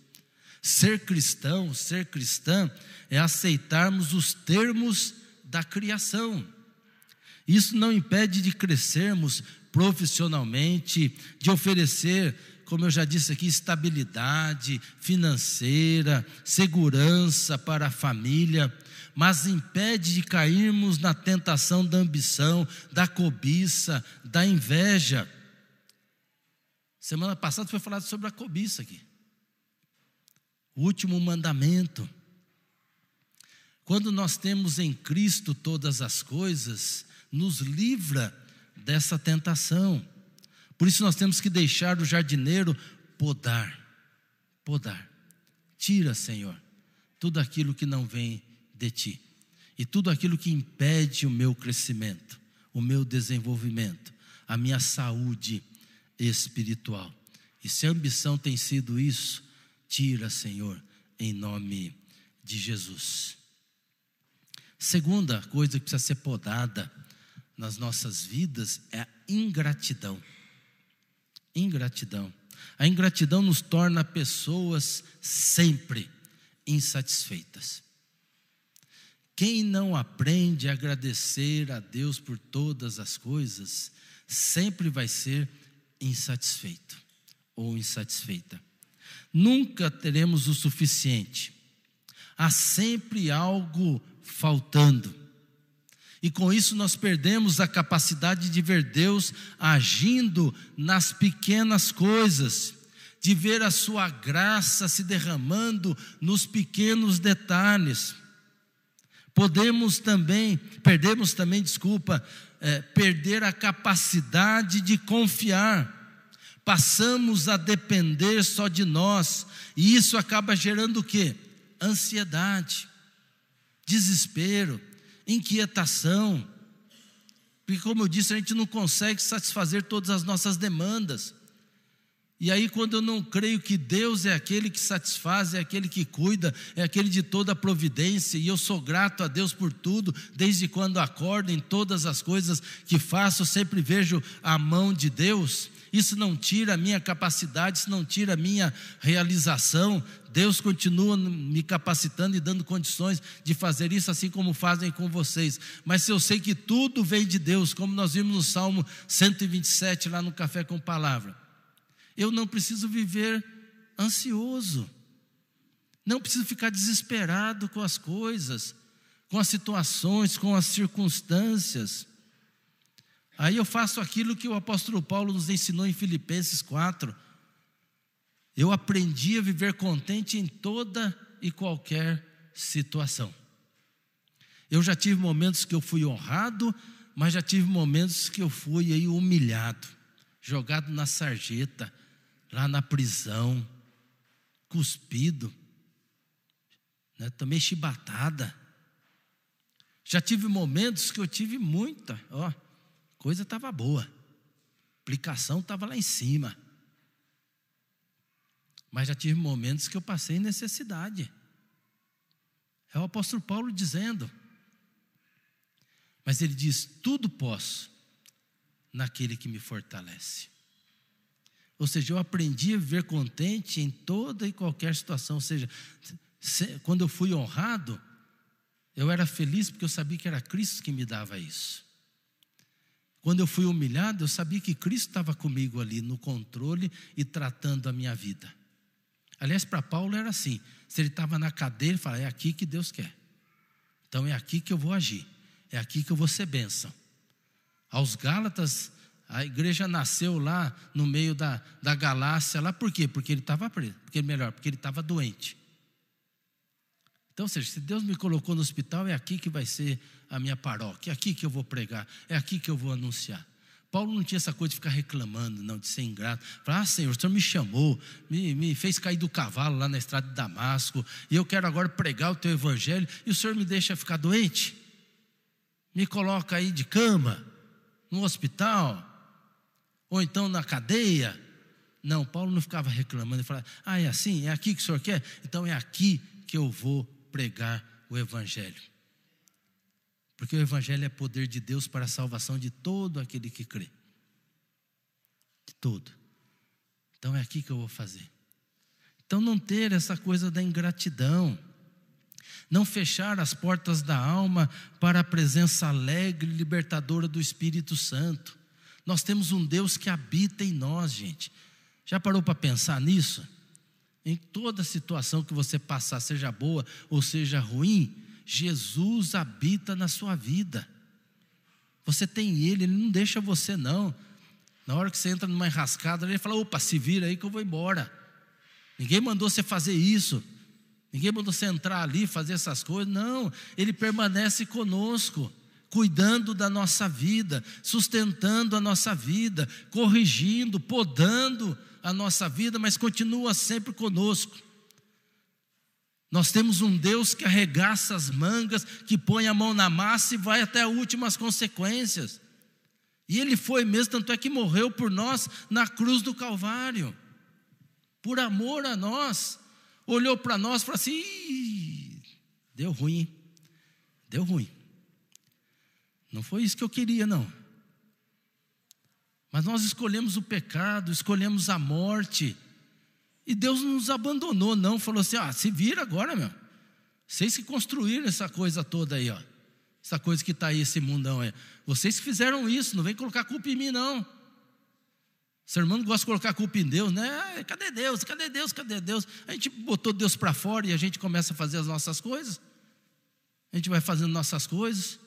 Ser 0.62 1.00
cristão, 1.02 1.74
ser 1.74 2.08
cristã, 2.08 2.70
é 3.10 3.18
aceitarmos 3.18 4.14
os 4.14 4.34
termos 4.34 5.14
da 5.44 5.64
criação. 5.64 6.46
Isso 7.48 7.76
não 7.76 7.92
impede 7.92 8.42
de 8.42 8.52
crescermos 8.52 9.44
profissionalmente, 9.72 11.16
de 11.40 11.50
oferecer 11.50 12.36
como 12.68 12.86
eu 12.86 12.92
já 12.92 13.06
disse 13.06 13.32
aqui, 13.32 13.48
estabilidade 13.48 14.82
financeira, 15.00 16.26
segurança 16.44 17.58
para 17.58 17.88
a 17.88 17.92
família, 17.92 18.72
mas 19.18 19.48
impede 19.48 20.14
de 20.14 20.22
cairmos 20.22 21.00
na 21.00 21.12
tentação 21.12 21.84
da 21.84 21.98
ambição, 21.98 22.68
da 22.92 23.08
cobiça, 23.08 24.06
da 24.24 24.46
inveja. 24.46 25.28
Semana 27.00 27.36
passada 27.36 27.68
foi 27.68 27.80
falado 27.80 28.04
sobre 28.04 28.28
a 28.28 28.32
cobiça 28.32 28.84
aqui. 28.84 29.02
O 30.76 30.84
último 30.84 31.20
mandamento. 31.20 32.08
Quando 33.84 34.12
nós 34.12 34.38
temos 34.38 34.78
em 34.78 34.94
Cristo 34.94 35.56
todas 35.56 36.00
as 36.00 36.22
coisas, 36.22 37.04
nos 37.32 37.58
livra 37.62 38.32
dessa 38.76 39.18
tentação. 39.18 40.08
Por 40.78 40.88
isso 40.88 41.02
nós 41.02 41.16
temos 41.16 41.42
que 41.42 41.50
deixar 41.50 42.00
o 42.00 42.06
jardineiro 42.06 42.78
podar, 43.18 43.84
podar. 44.64 45.10
Tira, 45.76 46.14
Senhor, 46.14 46.56
tudo 47.18 47.40
aquilo 47.40 47.74
que 47.74 47.88
não 47.88 48.06
vem 48.06 48.47
de 48.78 48.92
ti 48.92 49.22
e 49.78 49.86
tudo 49.86 50.10
aquilo 50.10 50.38
que 50.38 50.50
impede 50.50 51.28
o 51.28 51.30
meu 51.30 51.54
crescimento, 51.54 52.40
o 52.74 52.82
meu 52.82 53.06
desenvolvimento, 53.06 54.12
a 54.48 54.58
minha 54.58 54.80
saúde 54.80 55.64
espiritual. 56.18 57.14
E 57.64 57.70
se 57.70 57.86
a 57.86 57.92
ambição 57.92 58.38
tem 58.38 58.58
sido 58.58 59.00
isso, 59.00 59.44
tira, 59.88 60.30
Senhor, 60.30 60.82
em 61.20 61.32
nome 61.32 61.96
de 62.44 62.58
Jesus. 62.58 63.38
Segunda 64.80 65.42
coisa 65.44 65.74
que 65.74 65.82
precisa 65.82 66.00
ser 66.00 66.16
podada 66.16 66.92
nas 67.56 67.78
nossas 67.78 68.24
vidas 68.24 68.82
é 68.92 69.02
a 69.02 69.08
ingratidão. 69.28 70.22
Ingratidão. 71.56 72.34
A 72.78 72.88
ingratidão 72.88 73.42
nos 73.42 73.62
torna 73.62 74.04
pessoas 74.04 75.04
sempre 75.22 76.10
insatisfeitas. 76.66 77.87
Quem 79.38 79.62
não 79.64 79.96
aprende 79.96 80.68
a 80.68 80.72
agradecer 80.72 81.72
a 81.72 81.80
Deus 81.80 82.20
por 82.20 82.40
todas 82.40 83.00
as 83.00 83.18
coisas, 83.18 83.92
sempre 84.28 84.90
vai 84.90 85.08
ser 85.08 85.48
insatisfeito 86.02 86.98
ou 87.56 87.78
insatisfeita. 87.78 88.60
Nunca 89.32 89.92
teremos 89.92 90.48
o 90.48 90.56
suficiente. 90.56 91.54
Há 92.36 92.50
sempre 92.50 93.30
algo 93.30 94.02
faltando. 94.24 95.14
E 96.20 96.32
com 96.32 96.52
isso 96.52 96.76
nós 96.76 96.96
perdemos 96.96 97.60
a 97.60 97.68
capacidade 97.68 98.50
de 98.50 98.60
ver 98.60 98.84
Deus 98.84 99.32
agindo 99.60 100.52
nas 100.76 101.14
pequenas 101.14 101.92
coisas, 101.92 102.74
de 103.22 103.36
ver 103.36 103.62
a 103.62 103.70
sua 103.70 104.10
graça 104.10 104.88
se 104.88 105.04
derramando 105.04 105.96
nos 106.20 106.48
pequenos 106.48 107.20
detalhes. 107.20 108.16
Podemos 109.38 110.00
também, 110.00 110.58
perdemos 110.82 111.32
também, 111.32 111.62
desculpa, 111.62 112.26
é, 112.60 112.82
perder 112.82 113.44
a 113.44 113.54
capacidade 113.54 114.82
de 114.82 114.98
confiar. 114.98 116.26
Passamos 116.66 117.48
a 117.48 117.56
depender 117.56 118.42
só 118.44 118.68
de 118.68 118.84
nós, 118.84 119.46
e 119.76 119.96
isso 119.96 120.18
acaba 120.18 120.56
gerando 120.56 121.02
o 121.02 121.04
quê? 121.04 121.36
Ansiedade, 121.80 122.90
desespero, 123.86 124.82
inquietação. 125.28 126.44
Porque, 127.64 127.80
como 127.80 128.02
eu 128.02 128.08
disse, 128.08 128.34
a 128.34 128.38
gente 128.38 128.56
não 128.56 128.66
consegue 128.66 129.22
satisfazer 129.22 129.84
todas 129.84 130.10
as 130.10 130.24
nossas 130.24 130.58
demandas. 130.58 131.32
E 132.40 132.52
aí, 132.52 132.70
quando 132.70 132.94
eu 132.94 133.02
não 133.02 133.24
creio 133.24 133.60
que 133.60 133.76
Deus 133.76 134.24
é 134.24 134.34
aquele 134.36 134.70
que 134.70 134.80
satisfaz, 134.80 135.56
é 135.56 135.60
aquele 135.60 135.90
que 135.90 136.06
cuida, 136.06 136.54
é 136.76 136.84
aquele 136.84 137.10
de 137.10 137.24
toda 137.24 137.54
a 137.54 137.56
providência, 137.56 138.38
e 138.38 138.48
eu 138.48 138.56
sou 138.56 138.80
grato 138.80 139.24
a 139.24 139.28
Deus 139.28 139.54
por 139.54 139.74
tudo, 139.74 140.14
desde 140.36 140.68
quando 140.68 141.00
acordo, 141.00 141.52
em 141.52 141.60
todas 141.60 142.06
as 142.06 142.22
coisas 142.22 142.62
que 142.86 143.00
faço, 143.00 143.44
sempre 143.44 143.82
vejo 143.82 144.22
a 144.44 144.56
mão 144.60 144.94
de 144.94 145.10
Deus. 145.10 145.72
Isso 145.92 146.16
não 146.16 146.36
tira 146.36 146.76
a 146.76 146.78
minha 146.78 147.00
capacidade, 147.00 147.80
isso 147.80 147.90
não 147.90 148.06
tira 148.06 148.34
a 148.34 148.38
minha 148.38 148.72
realização. 149.00 150.04
Deus 150.32 150.62
continua 150.62 151.18
me 151.18 151.64
capacitando 151.64 152.38
e 152.38 152.40
dando 152.40 152.64
condições 152.64 153.20
de 153.44 153.56
fazer 153.56 153.92
isso, 153.92 154.12
assim 154.12 154.30
como 154.30 154.54
fazem 154.54 154.92
com 154.92 155.10
vocês. 155.10 155.60
Mas 155.84 156.04
se 156.04 156.12
eu 156.12 156.20
sei 156.20 156.40
que 156.40 156.54
tudo 156.54 157.04
vem 157.04 157.26
de 157.26 157.40
Deus, 157.40 157.74
como 157.74 157.96
nós 157.96 158.14
vimos 158.14 158.36
no 158.36 158.44
Salmo 158.44 158.86
127, 159.08 160.08
lá 160.10 160.22
no 160.22 160.32
Café 160.32 160.64
com 160.64 160.78
Palavra 160.78 161.47
eu 162.18 162.32
não 162.32 162.48
preciso 162.48 162.90
viver 162.90 163.46
ansioso, 163.98 164.90
não 166.04 166.20
preciso 166.20 166.46
ficar 166.46 166.72
desesperado 166.72 167.70
com 167.70 167.82
as 167.82 167.98
coisas, 167.98 168.74
com 169.30 169.40
as 169.40 169.48
situações, 169.48 170.38
com 170.38 170.56
as 170.56 170.66
circunstâncias. 170.66 172.08
Aí 173.38 173.56
eu 173.56 173.66
faço 173.66 174.02
aquilo 174.02 174.36
que 174.36 174.48
o 174.48 174.56
apóstolo 174.56 175.02
Paulo 175.02 175.32
nos 175.32 175.50
ensinou 175.50 175.86
em 175.86 175.94
Filipenses 175.94 176.62
4. 176.62 177.16
Eu 178.56 178.72
aprendi 178.72 179.38
a 179.38 179.42
viver 179.42 179.74
contente 179.74 180.40
em 180.40 180.48
toda 180.48 181.16
e 181.42 181.52
qualquer 181.52 182.50
situação. 182.54 183.34
Eu 184.72 184.82
já 184.82 184.96
tive 184.96 185.22
momentos 185.22 185.64
que 185.66 185.76
eu 185.76 185.82
fui 185.82 186.04
honrado, 186.04 186.74
mas 187.16 187.34
já 187.34 187.42
tive 187.42 187.68
momentos 187.68 188.28
que 188.28 188.42
eu 188.42 188.50
fui 188.50 188.92
aí 188.92 189.08
humilhado, 189.08 189.88
jogado 190.42 190.92
na 190.92 191.06
sarjeta, 191.06 191.94
lá 192.52 192.68
na 192.68 192.82
prisão, 192.82 193.68
cuspido, 194.70 195.54
né, 197.20 197.30
também 197.32 197.60
chibatada. 197.60 198.56
Já 200.04 200.22
tive 200.22 200.48
momentos 200.48 201.12
que 201.12 201.20
eu 201.20 201.28
tive 201.28 201.58
muita, 201.58 202.20
ó, 202.32 202.52
coisa 203.18 203.44
estava 203.44 203.72
boa, 203.72 204.10
aplicação 205.02 205.60
estava 205.60 205.86
lá 205.86 205.98
em 205.98 206.02
cima. 206.02 206.58
Mas 208.92 209.08
já 209.08 209.16
tive 209.16 209.36
momentos 209.36 209.88
que 209.88 209.98
eu 209.98 210.02
passei 210.02 210.40
necessidade. 210.40 211.32
É 212.94 213.00
o 213.00 213.04
apóstolo 213.04 213.42
Paulo 213.42 213.72
dizendo. 213.72 214.32
Mas 216.26 216.42
ele 216.42 216.56
diz: 216.56 216.86
tudo 217.04 217.30
posso 217.30 217.92
naquele 218.92 219.38
que 219.38 219.48
me 219.48 219.60
fortalece. 219.60 220.50
Ou 221.80 221.86
seja, 221.86 222.14
eu 222.14 222.18
aprendi 222.18 222.74
a 222.74 222.78
viver 222.78 223.04
contente 223.04 223.82
em 223.82 223.90
toda 223.90 224.48
e 224.48 224.52
qualquer 224.52 224.96
situação. 224.96 225.36
Ou 225.36 225.42
seja, 225.42 225.70
quando 226.84 227.02
eu 227.02 227.08
fui 227.08 227.34
honrado, 227.34 228.02
eu 228.96 229.12
era 229.12 229.26
feliz 229.26 229.70
porque 229.70 229.86
eu 229.86 229.90
sabia 229.90 230.18
que 230.18 230.28
era 230.28 230.42
Cristo 230.42 230.82
que 230.82 230.92
me 230.92 231.06
dava 231.06 231.38
isso. 231.38 231.86
Quando 233.22 233.42
eu 233.42 233.48
fui 233.48 233.66
humilhado, 233.66 234.24
eu 234.24 234.28
sabia 234.28 234.60
que 234.60 234.74
Cristo 234.74 235.10
estava 235.10 235.36
comigo 235.36 235.82
ali 235.82 236.02
no 236.02 236.18
controle 236.18 236.92
e 237.16 237.26
tratando 237.26 237.88
a 237.88 237.94
minha 237.94 238.16
vida. 238.16 238.52
Aliás, 239.40 239.66
para 239.66 239.82
Paulo 239.82 240.16
era 240.16 240.30
assim: 240.30 240.60
se 240.88 241.02
ele 241.02 241.10
estava 241.10 241.38
na 241.38 241.52
cadeira, 241.52 241.94
ele 241.94 242.02
falava, 242.02 242.24
é 242.24 242.26
aqui 242.26 242.54
que 242.54 242.66
Deus 242.66 242.92
quer. 242.92 243.16
Então 244.08 244.26
é 244.26 244.32
aqui 244.32 244.62
que 244.62 244.72
eu 244.72 244.78
vou 244.78 244.94
agir, 244.94 245.28
é 245.70 245.78
aqui 245.78 246.04
que 246.04 246.12
eu 246.12 246.16
vou 246.16 246.28
ser 246.28 246.46
bênção. 246.46 246.92
Aos 247.92 248.16
Gálatas, 248.16 248.92
a 249.30 249.44
igreja 249.44 249.88
nasceu 249.88 250.40
lá 250.40 250.74
no 250.94 251.06
meio 251.06 251.36
da, 251.36 251.62
da 251.82 251.94
galáxia, 251.94 252.62
lá 252.62 252.72
por 252.72 252.92
quê? 252.92 253.08
Porque 253.08 253.32
ele 253.32 253.42
estava 253.42 253.70
preso, 253.70 253.96
porque 254.06 254.22
melhor, 254.22 254.52
porque 254.52 254.70
ele 254.70 254.78
estava 254.78 255.04
doente. 255.04 255.58
Então, 257.34 257.44
ou 257.44 257.50
seja, 257.50 257.70
se 257.70 257.80
Deus 257.80 258.04
me 258.04 258.16
colocou 258.16 258.56
no 258.56 258.62
hospital, 258.62 259.08
é 259.08 259.14
aqui 259.14 259.38
que 259.38 259.50
vai 259.50 259.66
ser 259.66 260.00
a 260.30 260.40
minha 260.40 260.56
paróquia, 260.56 261.12
é 261.12 261.14
aqui 261.14 261.34
que 261.34 261.46
eu 261.46 261.50
vou 261.50 261.64
pregar, 261.64 262.08
é 262.30 262.36
aqui 262.36 262.58
que 262.58 262.72
eu 262.72 262.78
vou 262.78 262.92
anunciar. 262.92 263.46
Paulo 263.92 264.14
não 264.14 264.24
tinha 264.24 264.38
essa 264.38 264.54
coisa 264.54 264.70
de 264.70 264.76
ficar 264.76 264.90
reclamando, 264.90 265.64
não, 265.64 265.78
de 265.78 265.88
ser 265.88 266.02
ingrato. 266.02 266.44
Falar, 266.66 266.82
ah, 266.82 266.86
Senhor, 266.86 267.12
o 267.12 267.20
Senhor 267.20 267.32
me 267.32 267.40
chamou, 267.40 268.00
me, 268.30 268.54
me 268.54 268.76
fez 268.76 269.00
cair 269.00 269.18
do 269.18 269.30
cavalo 269.30 269.78
lá 269.78 269.88
na 269.88 269.98
estrada 269.98 270.28
de 270.28 270.34
Damasco, 270.34 271.06
e 271.30 271.36
eu 271.36 271.46
quero 271.46 271.68
agora 271.68 271.88
pregar 271.88 272.32
o 272.32 272.36
teu 272.36 272.52
evangelho, 272.52 273.08
e 273.26 273.32
o 273.32 273.36
Senhor 273.36 273.56
me 273.56 273.64
deixa 273.64 273.96
ficar 273.96 274.18
doente? 274.18 274.76
Me 275.96 276.06
coloca 276.06 276.56
aí 276.56 276.72
de 276.72 276.84
cama, 276.84 277.44
no 278.12 278.24
hospital, 278.24 279.07
ou 280.10 280.22
então 280.22 280.48
na 280.48 280.64
cadeia. 280.64 281.38
Não, 282.02 282.26
Paulo 282.26 282.52
não 282.52 282.62
ficava 282.62 282.90
reclamando, 282.90 283.38
ele 283.38 283.44
falava: 283.44 283.66
Ah, 283.86 284.00
é 284.00 284.08
assim? 284.08 284.48
É 284.48 284.52
aqui 284.52 284.74
que 284.74 284.82
o 284.82 284.86
senhor 284.86 285.00
quer? 285.00 285.24
Então 285.44 285.66
é 285.66 285.74
aqui 285.74 286.22
que 286.46 286.58
eu 286.58 286.70
vou 286.70 287.04
pregar 287.32 287.84
o 288.10 288.18
Evangelho. 288.18 288.82
Porque 290.38 290.56
o 290.56 290.62
Evangelho 290.62 291.04
é 291.04 291.10
poder 291.10 291.48
de 291.48 291.60
Deus 291.60 291.88
para 291.88 292.06
a 292.06 292.08
salvação 292.08 292.58
de 292.60 292.70
todo 292.70 293.20
aquele 293.20 293.50
que 293.50 293.66
crê. 293.66 293.90
De 295.66 295.74
todo. 295.82 296.12
Então 297.18 297.36
é 297.36 297.42
aqui 297.42 297.62
que 297.62 297.72
eu 297.72 297.78
vou 297.78 297.88
fazer. 297.88 298.30
Então 299.26 299.42
não 299.42 299.58
ter 299.58 299.92
essa 299.92 300.16
coisa 300.16 300.50
da 300.50 300.62
ingratidão. 300.62 301.58
Não 302.70 302.86
fechar 302.86 303.40
as 303.40 303.54
portas 303.54 304.02
da 304.02 304.18
alma 304.18 304.70
para 305.00 305.22
a 305.22 305.24
presença 305.24 305.88
alegre 305.88 306.50
e 306.50 306.54
libertadora 306.54 307.28
do 307.28 307.40
Espírito 307.40 307.96
Santo. 307.96 308.57
Nós 309.08 309.24
temos 309.24 309.54
um 309.54 309.66
Deus 309.66 309.96
que 309.96 310.10
habita 310.10 310.66
em 310.66 310.74
nós, 310.74 311.14
gente. 311.14 311.50
Já 312.06 312.20
parou 312.20 312.42
para 312.42 312.54
pensar 312.54 313.00
nisso? 313.00 313.48
Em 314.26 314.36
toda 314.36 314.84
situação 314.84 315.42
que 315.42 315.54
você 315.54 315.80
passar, 315.80 316.20
seja 316.20 316.52
boa 316.52 316.86
ou 317.10 317.22
seja 317.22 317.58
ruim, 317.58 318.14
Jesus 318.46 319.34
habita 319.34 319.96
na 319.96 320.10
sua 320.10 320.36
vida. 320.36 320.86
Você 322.06 322.28
tem 322.28 322.66
Ele, 322.66 322.84
Ele 322.84 322.98
não 322.98 323.10
deixa 323.10 323.40
você 323.40 323.78
não. 323.78 324.14
Na 324.86 324.96
hora 324.96 325.10
que 325.10 325.18
você 325.18 325.30
entra 325.30 325.48
numa 325.48 325.68
enrascada, 325.68 326.26
Ele 326.26 326.38
fala: 326.38 326.56
opa, 326.56 326.78
se 326.78 327.00
vira 327.00 327.28
aí 327.28 327.38
que 327.38 327.46
eu 327.46 327.50
vou 327.50 327.62
embora. 327.62 328.12
Ninguém 329.00 329.22
mandou 329.22 329.50
você 329.50 329.64
fazer 329.64 329.94
isso. 329.94 330.44
Ninguém 331.14 331.32
mandou 331.32 331.54
você 331.54 331.66
entrar 331.66 332.04
ali, 332.04 332.28
fazer 332.28 332.52
essas 332.52 332.84
coisas. 332.84 333.12
Não, 333.12 333.50
Ele 333.78 333.94
permanece 333.94 334.66
conosco 334.66 335.50
cuidando 335.90 336.54
da 336.54 336.70
nossa 336.70 337.08
vida, 337.08 337.64
sustentando 337.82 338.76
a 338.76 338.82
nossa 338.82 339.16
vida, 339.16 339.68
corrigindo, 339.92 340.80
podando 340.80 341.78
a 342.04 342.14
nossa 342.14 342.48
vida, 342.48 342.78
mas 342.78 342.98
continua 342.98 343.54
sempre 343.54 343.94
conosco. 343.94 344.58
Nós 346.30 346.52
temos 346.52 346.82
um 346.82 346.96
Deus 346.98 347.34
que 347.34 347.46
arregaça 347.46 348.16
as 348.16 348.30
mangas, 348.30 348.84
que 348.84 349.18
põe 349.18 349.48
a 349.48 349.54
mão 349.54 349.74
na 349.74 349.90
massa 349.90 350.36
e 350.36 350.38
vai 350.38 350.62
até 350.62 350.84
as 350.84 350.90
últimas 350.90 351.38
consequências. 351.38 352.42
E 353.30 353.40
ele 353.40 353.56
foi 353.56 353.86
mesmo, 353.86 354.12
tanto 354.12 354.32
é 354.32 354.38
que 354.38 354.50
morreu 354.50 354.92
por 354.92 355.10
nós 355.10 355.50
na 355.70 355.88
cruz 355.88 356.22
do 356.22 356.34
Calvário, 356.34 357.16
por 358.22 358.40
amor 358.40 358.86
a 358.86 358.96
nós. 358.96 359.60
Olhou 360.06 360.38
para 360.38 360.58
nós 360.58 360.82
e 360.82 360.86
falou 360.86 360.96
assim: 360.96 362.22
Deu 362.74 362.92
ruim? 362.92 363.28
Deu 364.30 364.44
ruim. 364.44 364.70
Não 366.32 366.44
foi 366.44 366.64
isso 366.64 366.78
que 366.78 366.84
eu 366.84 366.90
queria, 366.90 367.26
não. 367.26 367.52
Mas 369.52 369.66
nós 369.66 369.84
escolhemos 369.84 370.38
o 370.38 370.42
pecado, 370.42 371.12
escolhemos 371.12 371.70
a 371.70 371.80
morte. 371.80 372.56
E 373.46 373.56
Deus 373.56 373.82
não 373.82 373.94
nos 373.94 374.10
abandonou, 374.10 374.76
não. 374.76 375.00
Falou 375.00 375.22
assim: 375.22 375.38
ah, 375.38 375.52
se 375.52 375.72
vira 375.72 376.02
agora, 376.02 376.36
meu. 376.36 376.52
Vocês 377.26 377.56
que 377.56 377.64
construíram 377.64 378.26
essa 378.26 378.48
coisa 378.48 378.84
toda 378.84 379.16
aí, 379.16 379.30
ó. 379.30 379.40
Essa 380.04 380.20
coisa 380.20 380.44
que 380.44 380.52
está 380.52 380.68
aí, 380.68 380.82
esse 380.82 381.00
mundão 381.02 381.42
aí. 381.42 381.54
Vocês 381.86 382.18
que 382.18 382.24
fizeram 382.24 382.70
isso, 382.70 382.96
não 382.96 383.04
vem 383.04 383.16
colocar 383.16 383.44
culpa 383.44 383.70
em 383.70 383.76
mim, 383.76 383.92
não. 383.92 384.26
Seu 385.66 385.82
irmão 385.82 386.02
gosta 386.02 386.20
de 386.20 386.26
colocar 386.28 386.54
culpa 386.54 386.78
em 386.80 386.88
Deus, 386.88 387.12
né? 387.12 387.64
Cadê 387.66 387.92
Deus? 387.92 388.24
Cadê 388.24 388.50
Deus? 388.50 388.72
Cadê 388.72 389.02
Deus? 389.02 389.28
A 389.46 389.52
gente 389.52 389.70
botou 389.70 390.14
Deus 390.14 390.34
para 390.34 390.54
fora 390.54 390.88
e 390.88 390.94
a 390.94 390.98
gente 390.98 391.20
começa 391.20 391.54
a 391.54 391.56
fazer 391.58 391.78
as 391.78 391.88
nossas 391.88 392.22
coisas. 392.22 392.62
A 393.74 393.76
gente 393.76 393.90
vai 393.90 394.00
fazendo 394.00 394.30
nossas 394.30 394.66
coisas. 394.66 395.20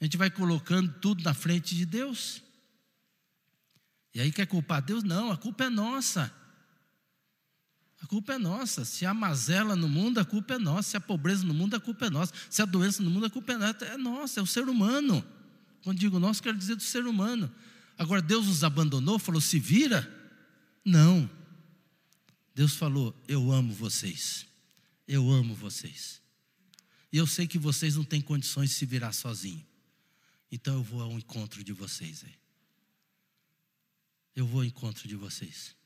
A 0.00 0.04
gente 0.04 0.16
vai 0.16 0.30
colocando 0.30 0.92
tudo 1.00 1.22
na 1.22 1.34
frente 1.34 1.74
de 1.74 1.84
Deus. 1.84 2.42
E 4.14 4.20
aí 4.20 4.32
quer 4.32 4.46
culpar 4.46 4.82
Deus? 4.82 5.04
Não, 5.04 5.30
a 5.30 5.36
culpa 5.36 5.64
é 5.64 5.68
nossa. 5.68 6.32
A 8.02 8.06
culpa 8.06 8.32
é 8.32 8.38
nossa. 8.38 8.84
Se 8.84 9.04
há 9.04 9.12
mazela 9.12 9.76
no 9.76 9.88
mundo, 9.88 10.18
a 10.18 10.24
culpa 10.24 10.54
é 10.54 10.58
nossa. 10.58 10.90
Se 10.90 10.96
há 10.96 11.00
pobreza 11.00 11.44
no 11.44 11.52
mundo, 11.52 11.76
a 11.76 11.80
culpa 11.80 12.06
é 12.06 12.10
nossa. 12.10 12.32
Se 12.48 12.62
há 12.62 12.64
doença 12.64 13.02
no 13.02 13.10
mundo, 13.10 13.26
a 13.26 13.30
culpa 13.30 13.52
é 13.52 13.58
nossa. 13.58 13.84
É 13.84 13.96
nossa, 13.98 14.40
é 14.40 14.42
o 14.42 14.46
ser 14.46 14.68
humano. 14.68 15.24
Quando 15.84 15.98
digo 15.98 16.18
nosso, 16.18 16.42
quero 16.42 16.56
dizer 16.56 16.76
do 16.76 16.82
ser 16.82 17.06
humano. 17.06 17.52
Agora, 17.98 18.22
Deus 18.22 18.46
nos 18.46 18.64
abandonou, 18.64 19.18
falou: 19.18 19.40
se 19.40 19.58
vira? 19.58 20.10
Não. 20.82 21.28
Deus 22.54 22.74
falou: 22.74 23.14
eu 23.28 23.52
amo 23.52 23.74
vocês. 23.74 24.46
Eu 25.06 25.30
amo 25.30 25.54
vocês. 25.54 26.22
E 27.12 27.18
eu 27.18 27.26
sei 27.26 27.46
que 27.46 27.58
vocês 27.58 27.96
não 27.96 28.04
têm 28.04 28.20
condições 28.20 28.70
de 28.70 28.76
se 28.76 28.86
virar 28.86 29.12
sozinhos. 29.12 29.69
Então 30.50 30.74
eu 30.74 30.82
vou 30.82 31.02
ao 31.02 31.12
encontro 31.12 31.62
de 31.62 31.72
vocês 31.72 32.24
aí. 32.24 32.38
Eu 34.34 34.46
vou 34.46 34.60
ao 34.60 34.64
encontro 34.64 35.06
de 35.06 35.14
vocês. 35.14 35.76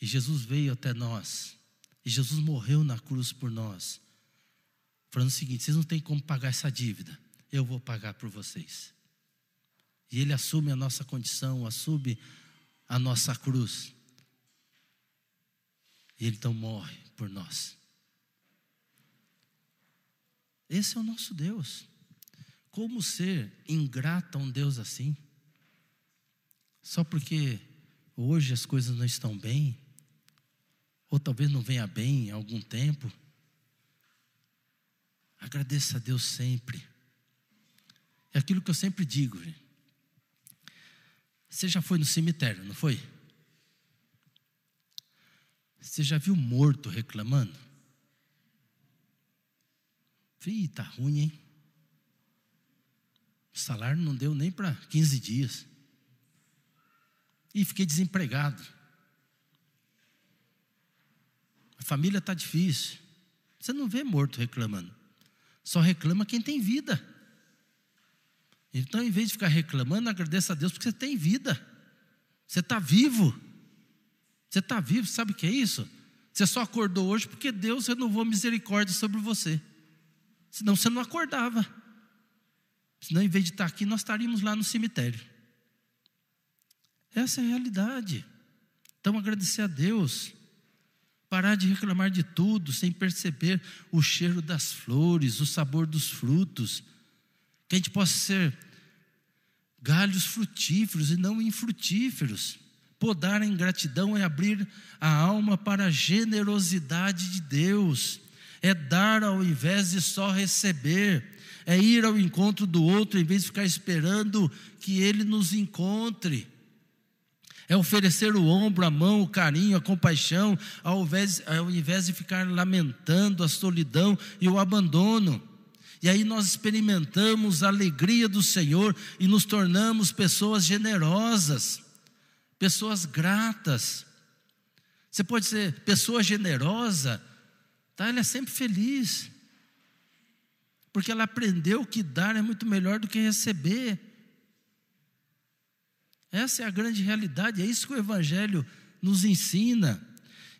E 0.00 0.06
Jesus 0.06 0.42
veio 0.42 0.72
até 0.72 0.94
nós. 0.94 1.58
E 2.04 2.10
Jesus 2.10 2.40
morreu 2.40 2.82
na 2.82 2.98
cruz 2.98 3.32
por 3.32 3.50
nós. 3.50 4.00
Falando 5.10 5.28
o 5.28 5.32
seguinte: 5.32 5.64
vocês 5.64 5.76
não 5.76 5.84
têm 5.84 6.00
como 6.00 6.22
pagar 6.22 6.48
essa 6.48 6.70
dívida. 6.70 7.18
Eu 7.52 7.64
vou 7.64 7.80
pagar 7.80 8.14
por 8.14 8.28
vocês. 8.28 8.94
E 10.10 10.20
Ele 10.20 10.32
assume 10.32 10.72
a 10.72 10.76
nossa 10.76 11.04
condição, 11.04 11.66
assume 11.66 12.18
a 12.88 12.98
nossa 12.98 13.34
cruz. 13.36 13.92
E 16.18 16.26
Ele 16.26 16.36
então 16.36 16.54
morre 16.54 16.96
por 17.16 17.28
nós. 17.28 17.76
Esse 20.68 20.96
é 20.96 21.00
o 21.00 21.04
nosso 21.04 21.34
Deus. 21.34 21.89
Como 22.70 23.02
ser 23.02 23.52
ingrato 23.68 24.38
a 24.38 24.40
um 24.40 24.50
Deus 24.50 24.78
assim? 24.78 25.16
Só 26.82 27.02
porque 27.02 27.60
hoje 28.16 28.52
as 28.52 28.64
coisas 28.64 28.96
não 28.96 29.04
estão 29.04 29.36
bem, 29.36 29.76
ou 31.10 31.18
talvez 31.18 31.50
não 31.50 31.60
venha 31.60 31.86
bem 31.86 32.28
em 32.28 32.30
algum 32.30 32.60
tempo. 32.60 33.12
Agradeça 35.38 35.96
a 35.96 36.00
Deus 36.00 36.22
sempre. 36.22 36.82
É 38.32 38.38
aquilo 38.38 38.62
que 38.62 38.70
eu 38.70 38.74
sempre 38.74 39.04
digo. 39.04 39.40
Você 41.48 41.66
já 41.66 41.82
foi 41.82 41.98
no 41.98 42.04
cemitério, 42.04 42.64
não 42.64 42.74
foi? 42.74 43.00
Você 45.80 46.02
já 46.04 46.18
viu 46.18 46.36
morto 46.36 46.88
reclamando? 46.88 47.58
Ih, 50.46 50.68
tá 50.68 50.82
ruim, 50.82 51.18
hein? 51.20 51.49
Salário 53.60 54.00
não 54.00 54.14
deu 54.14 54.34
nem 54.34 54.50
para 54.50 54.74
15 54.88 55.20
dias. 55.20 55.66
E 57.54 57.64
fiquei 57.64 57.84
desempregado. 57.84 58.62
A 61.78 61.82
família 61.82 62.18
está 62.18 62.34
difícil. 62.34 62.98
Você 63.58 63.72
não 63.72 63.88
vê 63.88 64.04
morto 64.04 64.38
reclamando. 64.38 64.94
Só 65.64 65.80
reclama 65.80 66.26
quem 66.26 66.40
tem 66.40 66.60
vida. 66.60 67.02
Então, 68.72 69.02
em 69.02 69.10
vez 69.10 69.28
de 69.28 69.32
ficar 69.34 69.48
reclamando, 69.48 70.08
agradeça 70.08 70.52
a 70.52 70.56
Deus 70.56 70.72
porque 70.72 70.88
você 70.88 70.92
tem 70.92 71.16
vida. 71.16 71.60
Você 72.46 72.60
está 72.60 72.78
vivo. 72.78 73.38
Você 74.48 74.58
está 74.58 74.80
vivo, 74.80 75.06
sabe 75.06 75.32
o 75.32 75.34
que 75.34 75.46
é 75.46 75.50
isso? 75.50 75.88
Você 76.32 76.46
só 76.46 76.62
acordou 76.62 77.08
hoje 77.08 77.28
porque 77.28 77.52
Deus 77.52 77.86
renovou 77.86 78.24
misericórdia 78.24 78.94
sobre 78.94 79.20
você. 79.20 79.60
Senão 80.50 80.74
você 80.74 80.88
não 80.88 81.02
acordava. 81.02 81.64
Senão, 83.00 83.22
em 83.22 83.28
vez 83.28 83.44
de 83.44 83.52
estar 83.52 83.64
aqui, 83.64 83.86
nós 83.86 84.00
estaríamos 84.00 84.42
lá 84.42 84.54
no 84.54 84.62
cemitério. 84.62 85.20
Essa 87.14 87.40
é 87.40 87.44
a 87.44 87.48
realidade. 87.48 88.24
Então, 89.00 89.18
agradecer 89.18 89.62
a 89.62 89.66
Deus. 89.66 90.32
Parar 91.28 91.54
de 91.54 91.68
reclamar 91.68 92.10
de 92.10 92.22
tudo 92.22 92.72
sem 92.72 92.92
perceber 92.92 93.60
o 93.90 94.02
cheiro 94.02 94.42
das 94.42 94.72
flores, 94.72 95.40
o 95.40 95.46
sabor 95.46 95.86
dos 95.86 96.10
frutos. 96.10 96.82
Que 97.68 97.76
a 97.76 97.78
gente 97.78 97.90
possa 97.90 98.12
ser 98.12 98.56
galhos 99.80 100.24
frutíferos 100.24 101.10
e 101.10 101.16
não 101.16 101.40
infrutíferos. 101.40 102.58
Podar 102.98 103.40
a 103.40 103.46
ingratidão 103.46 104.16
é 104.16 104.22
abrir 104.22 104.68
a 105.00 105.10
alma 105.10 105.56
para 105.56 105.86
a 105.86 105.90
generosidade 105.90 107.30
de 107.30 107.40
Deus, 107.40 108.20
é 108.60 108.74
dar 108.74 109.24
ao 109.24 109.42
invés 109.42 109.92
de 109.92 110.02
só 110.02 110.30
receber, 110.30 111.39
é 111.66 111.78
ir 111.78 112.04
ao 112.04 112.18
encontro 112.18 112.66
do 112.66 112.82
outro 112.82 113.18
em 113.18 113.24
vez 113.24 113.42
de 113.42 113.48
ficar 113.48 113.64
esperando 113.64 114.50
que 114.80 115.00
ele 115.00 115.24
nos 115.24 115.52
encontre. 115.52 116.46
É 117.68 117.76
oferecer 117.76 118.34
o 118.34 118.46
ombro, 118.46 118.84
a 118.84 118.90
mão, 118.90 119.22
o 119.22 119.28
carinho, 119.28 119.76
a 119.76 119.80
compaixão, 119.80 120.58
ao 120.82 121.02
invés, 121.02 121.40
ao 121.46 121.70
invés 121.70 122.06
de 122.06 122.12
ficar 122.12 122.48
lamentando 122.48 123.44
a 123.44 123.48
solidão 123.48 124.18
e 124.40 124.48
o 124.48 124.58
abandono. 124.58 125.40
E 126.02 126.08
aí 126.08 126.24
nós 126.24 126.46
experimentamos 126.46 127.62
a 127.62 127.68
alegria 127.68 128.28
do 128.28 128.42
Senhor 128.42 128.96
e 129.20 129.28
nos 129.28 129.44
tornamos 129.44 130.10
pessoas 130.10 130.64
generosas, 130.64 131.80
pessoas 132.58 133.04
gratas. 133.04 134.04
Você 135.10 135.22
pode 135.22 135.46
ser 135.46 135.72
pessoa 135.82 136.22
generosa, 136.22 137.22
tá? 137.94 138.08
Ela 138.08 138.20
é 138.20 138.24
sempre 138.24 138.50
feliz 138.50 139.29
porque 140.92 141.10
ela 141.10 141.24
aprendeu 141.24 141.84
que 141.84 142.02
dar 142.02 142.36
é 142.36 142.42
muito 142.42 142.66
melhor 142.66 142.98
do 142.98 143.08
que 143.08 143.20
receber. 143.20 143.98
Essa 146.32 146.62
é 146.62 146.66
a 146.66 146.70
grande 146.70 147.02
realidade, 147.02 147.62
é 147.62 147.66
isso 147.66 147.86
que 147.86 147.92
o 147.92 147.98
Evangelho 147.98 148.64
nos 149.02 149.24
ensina. 149.24 150.00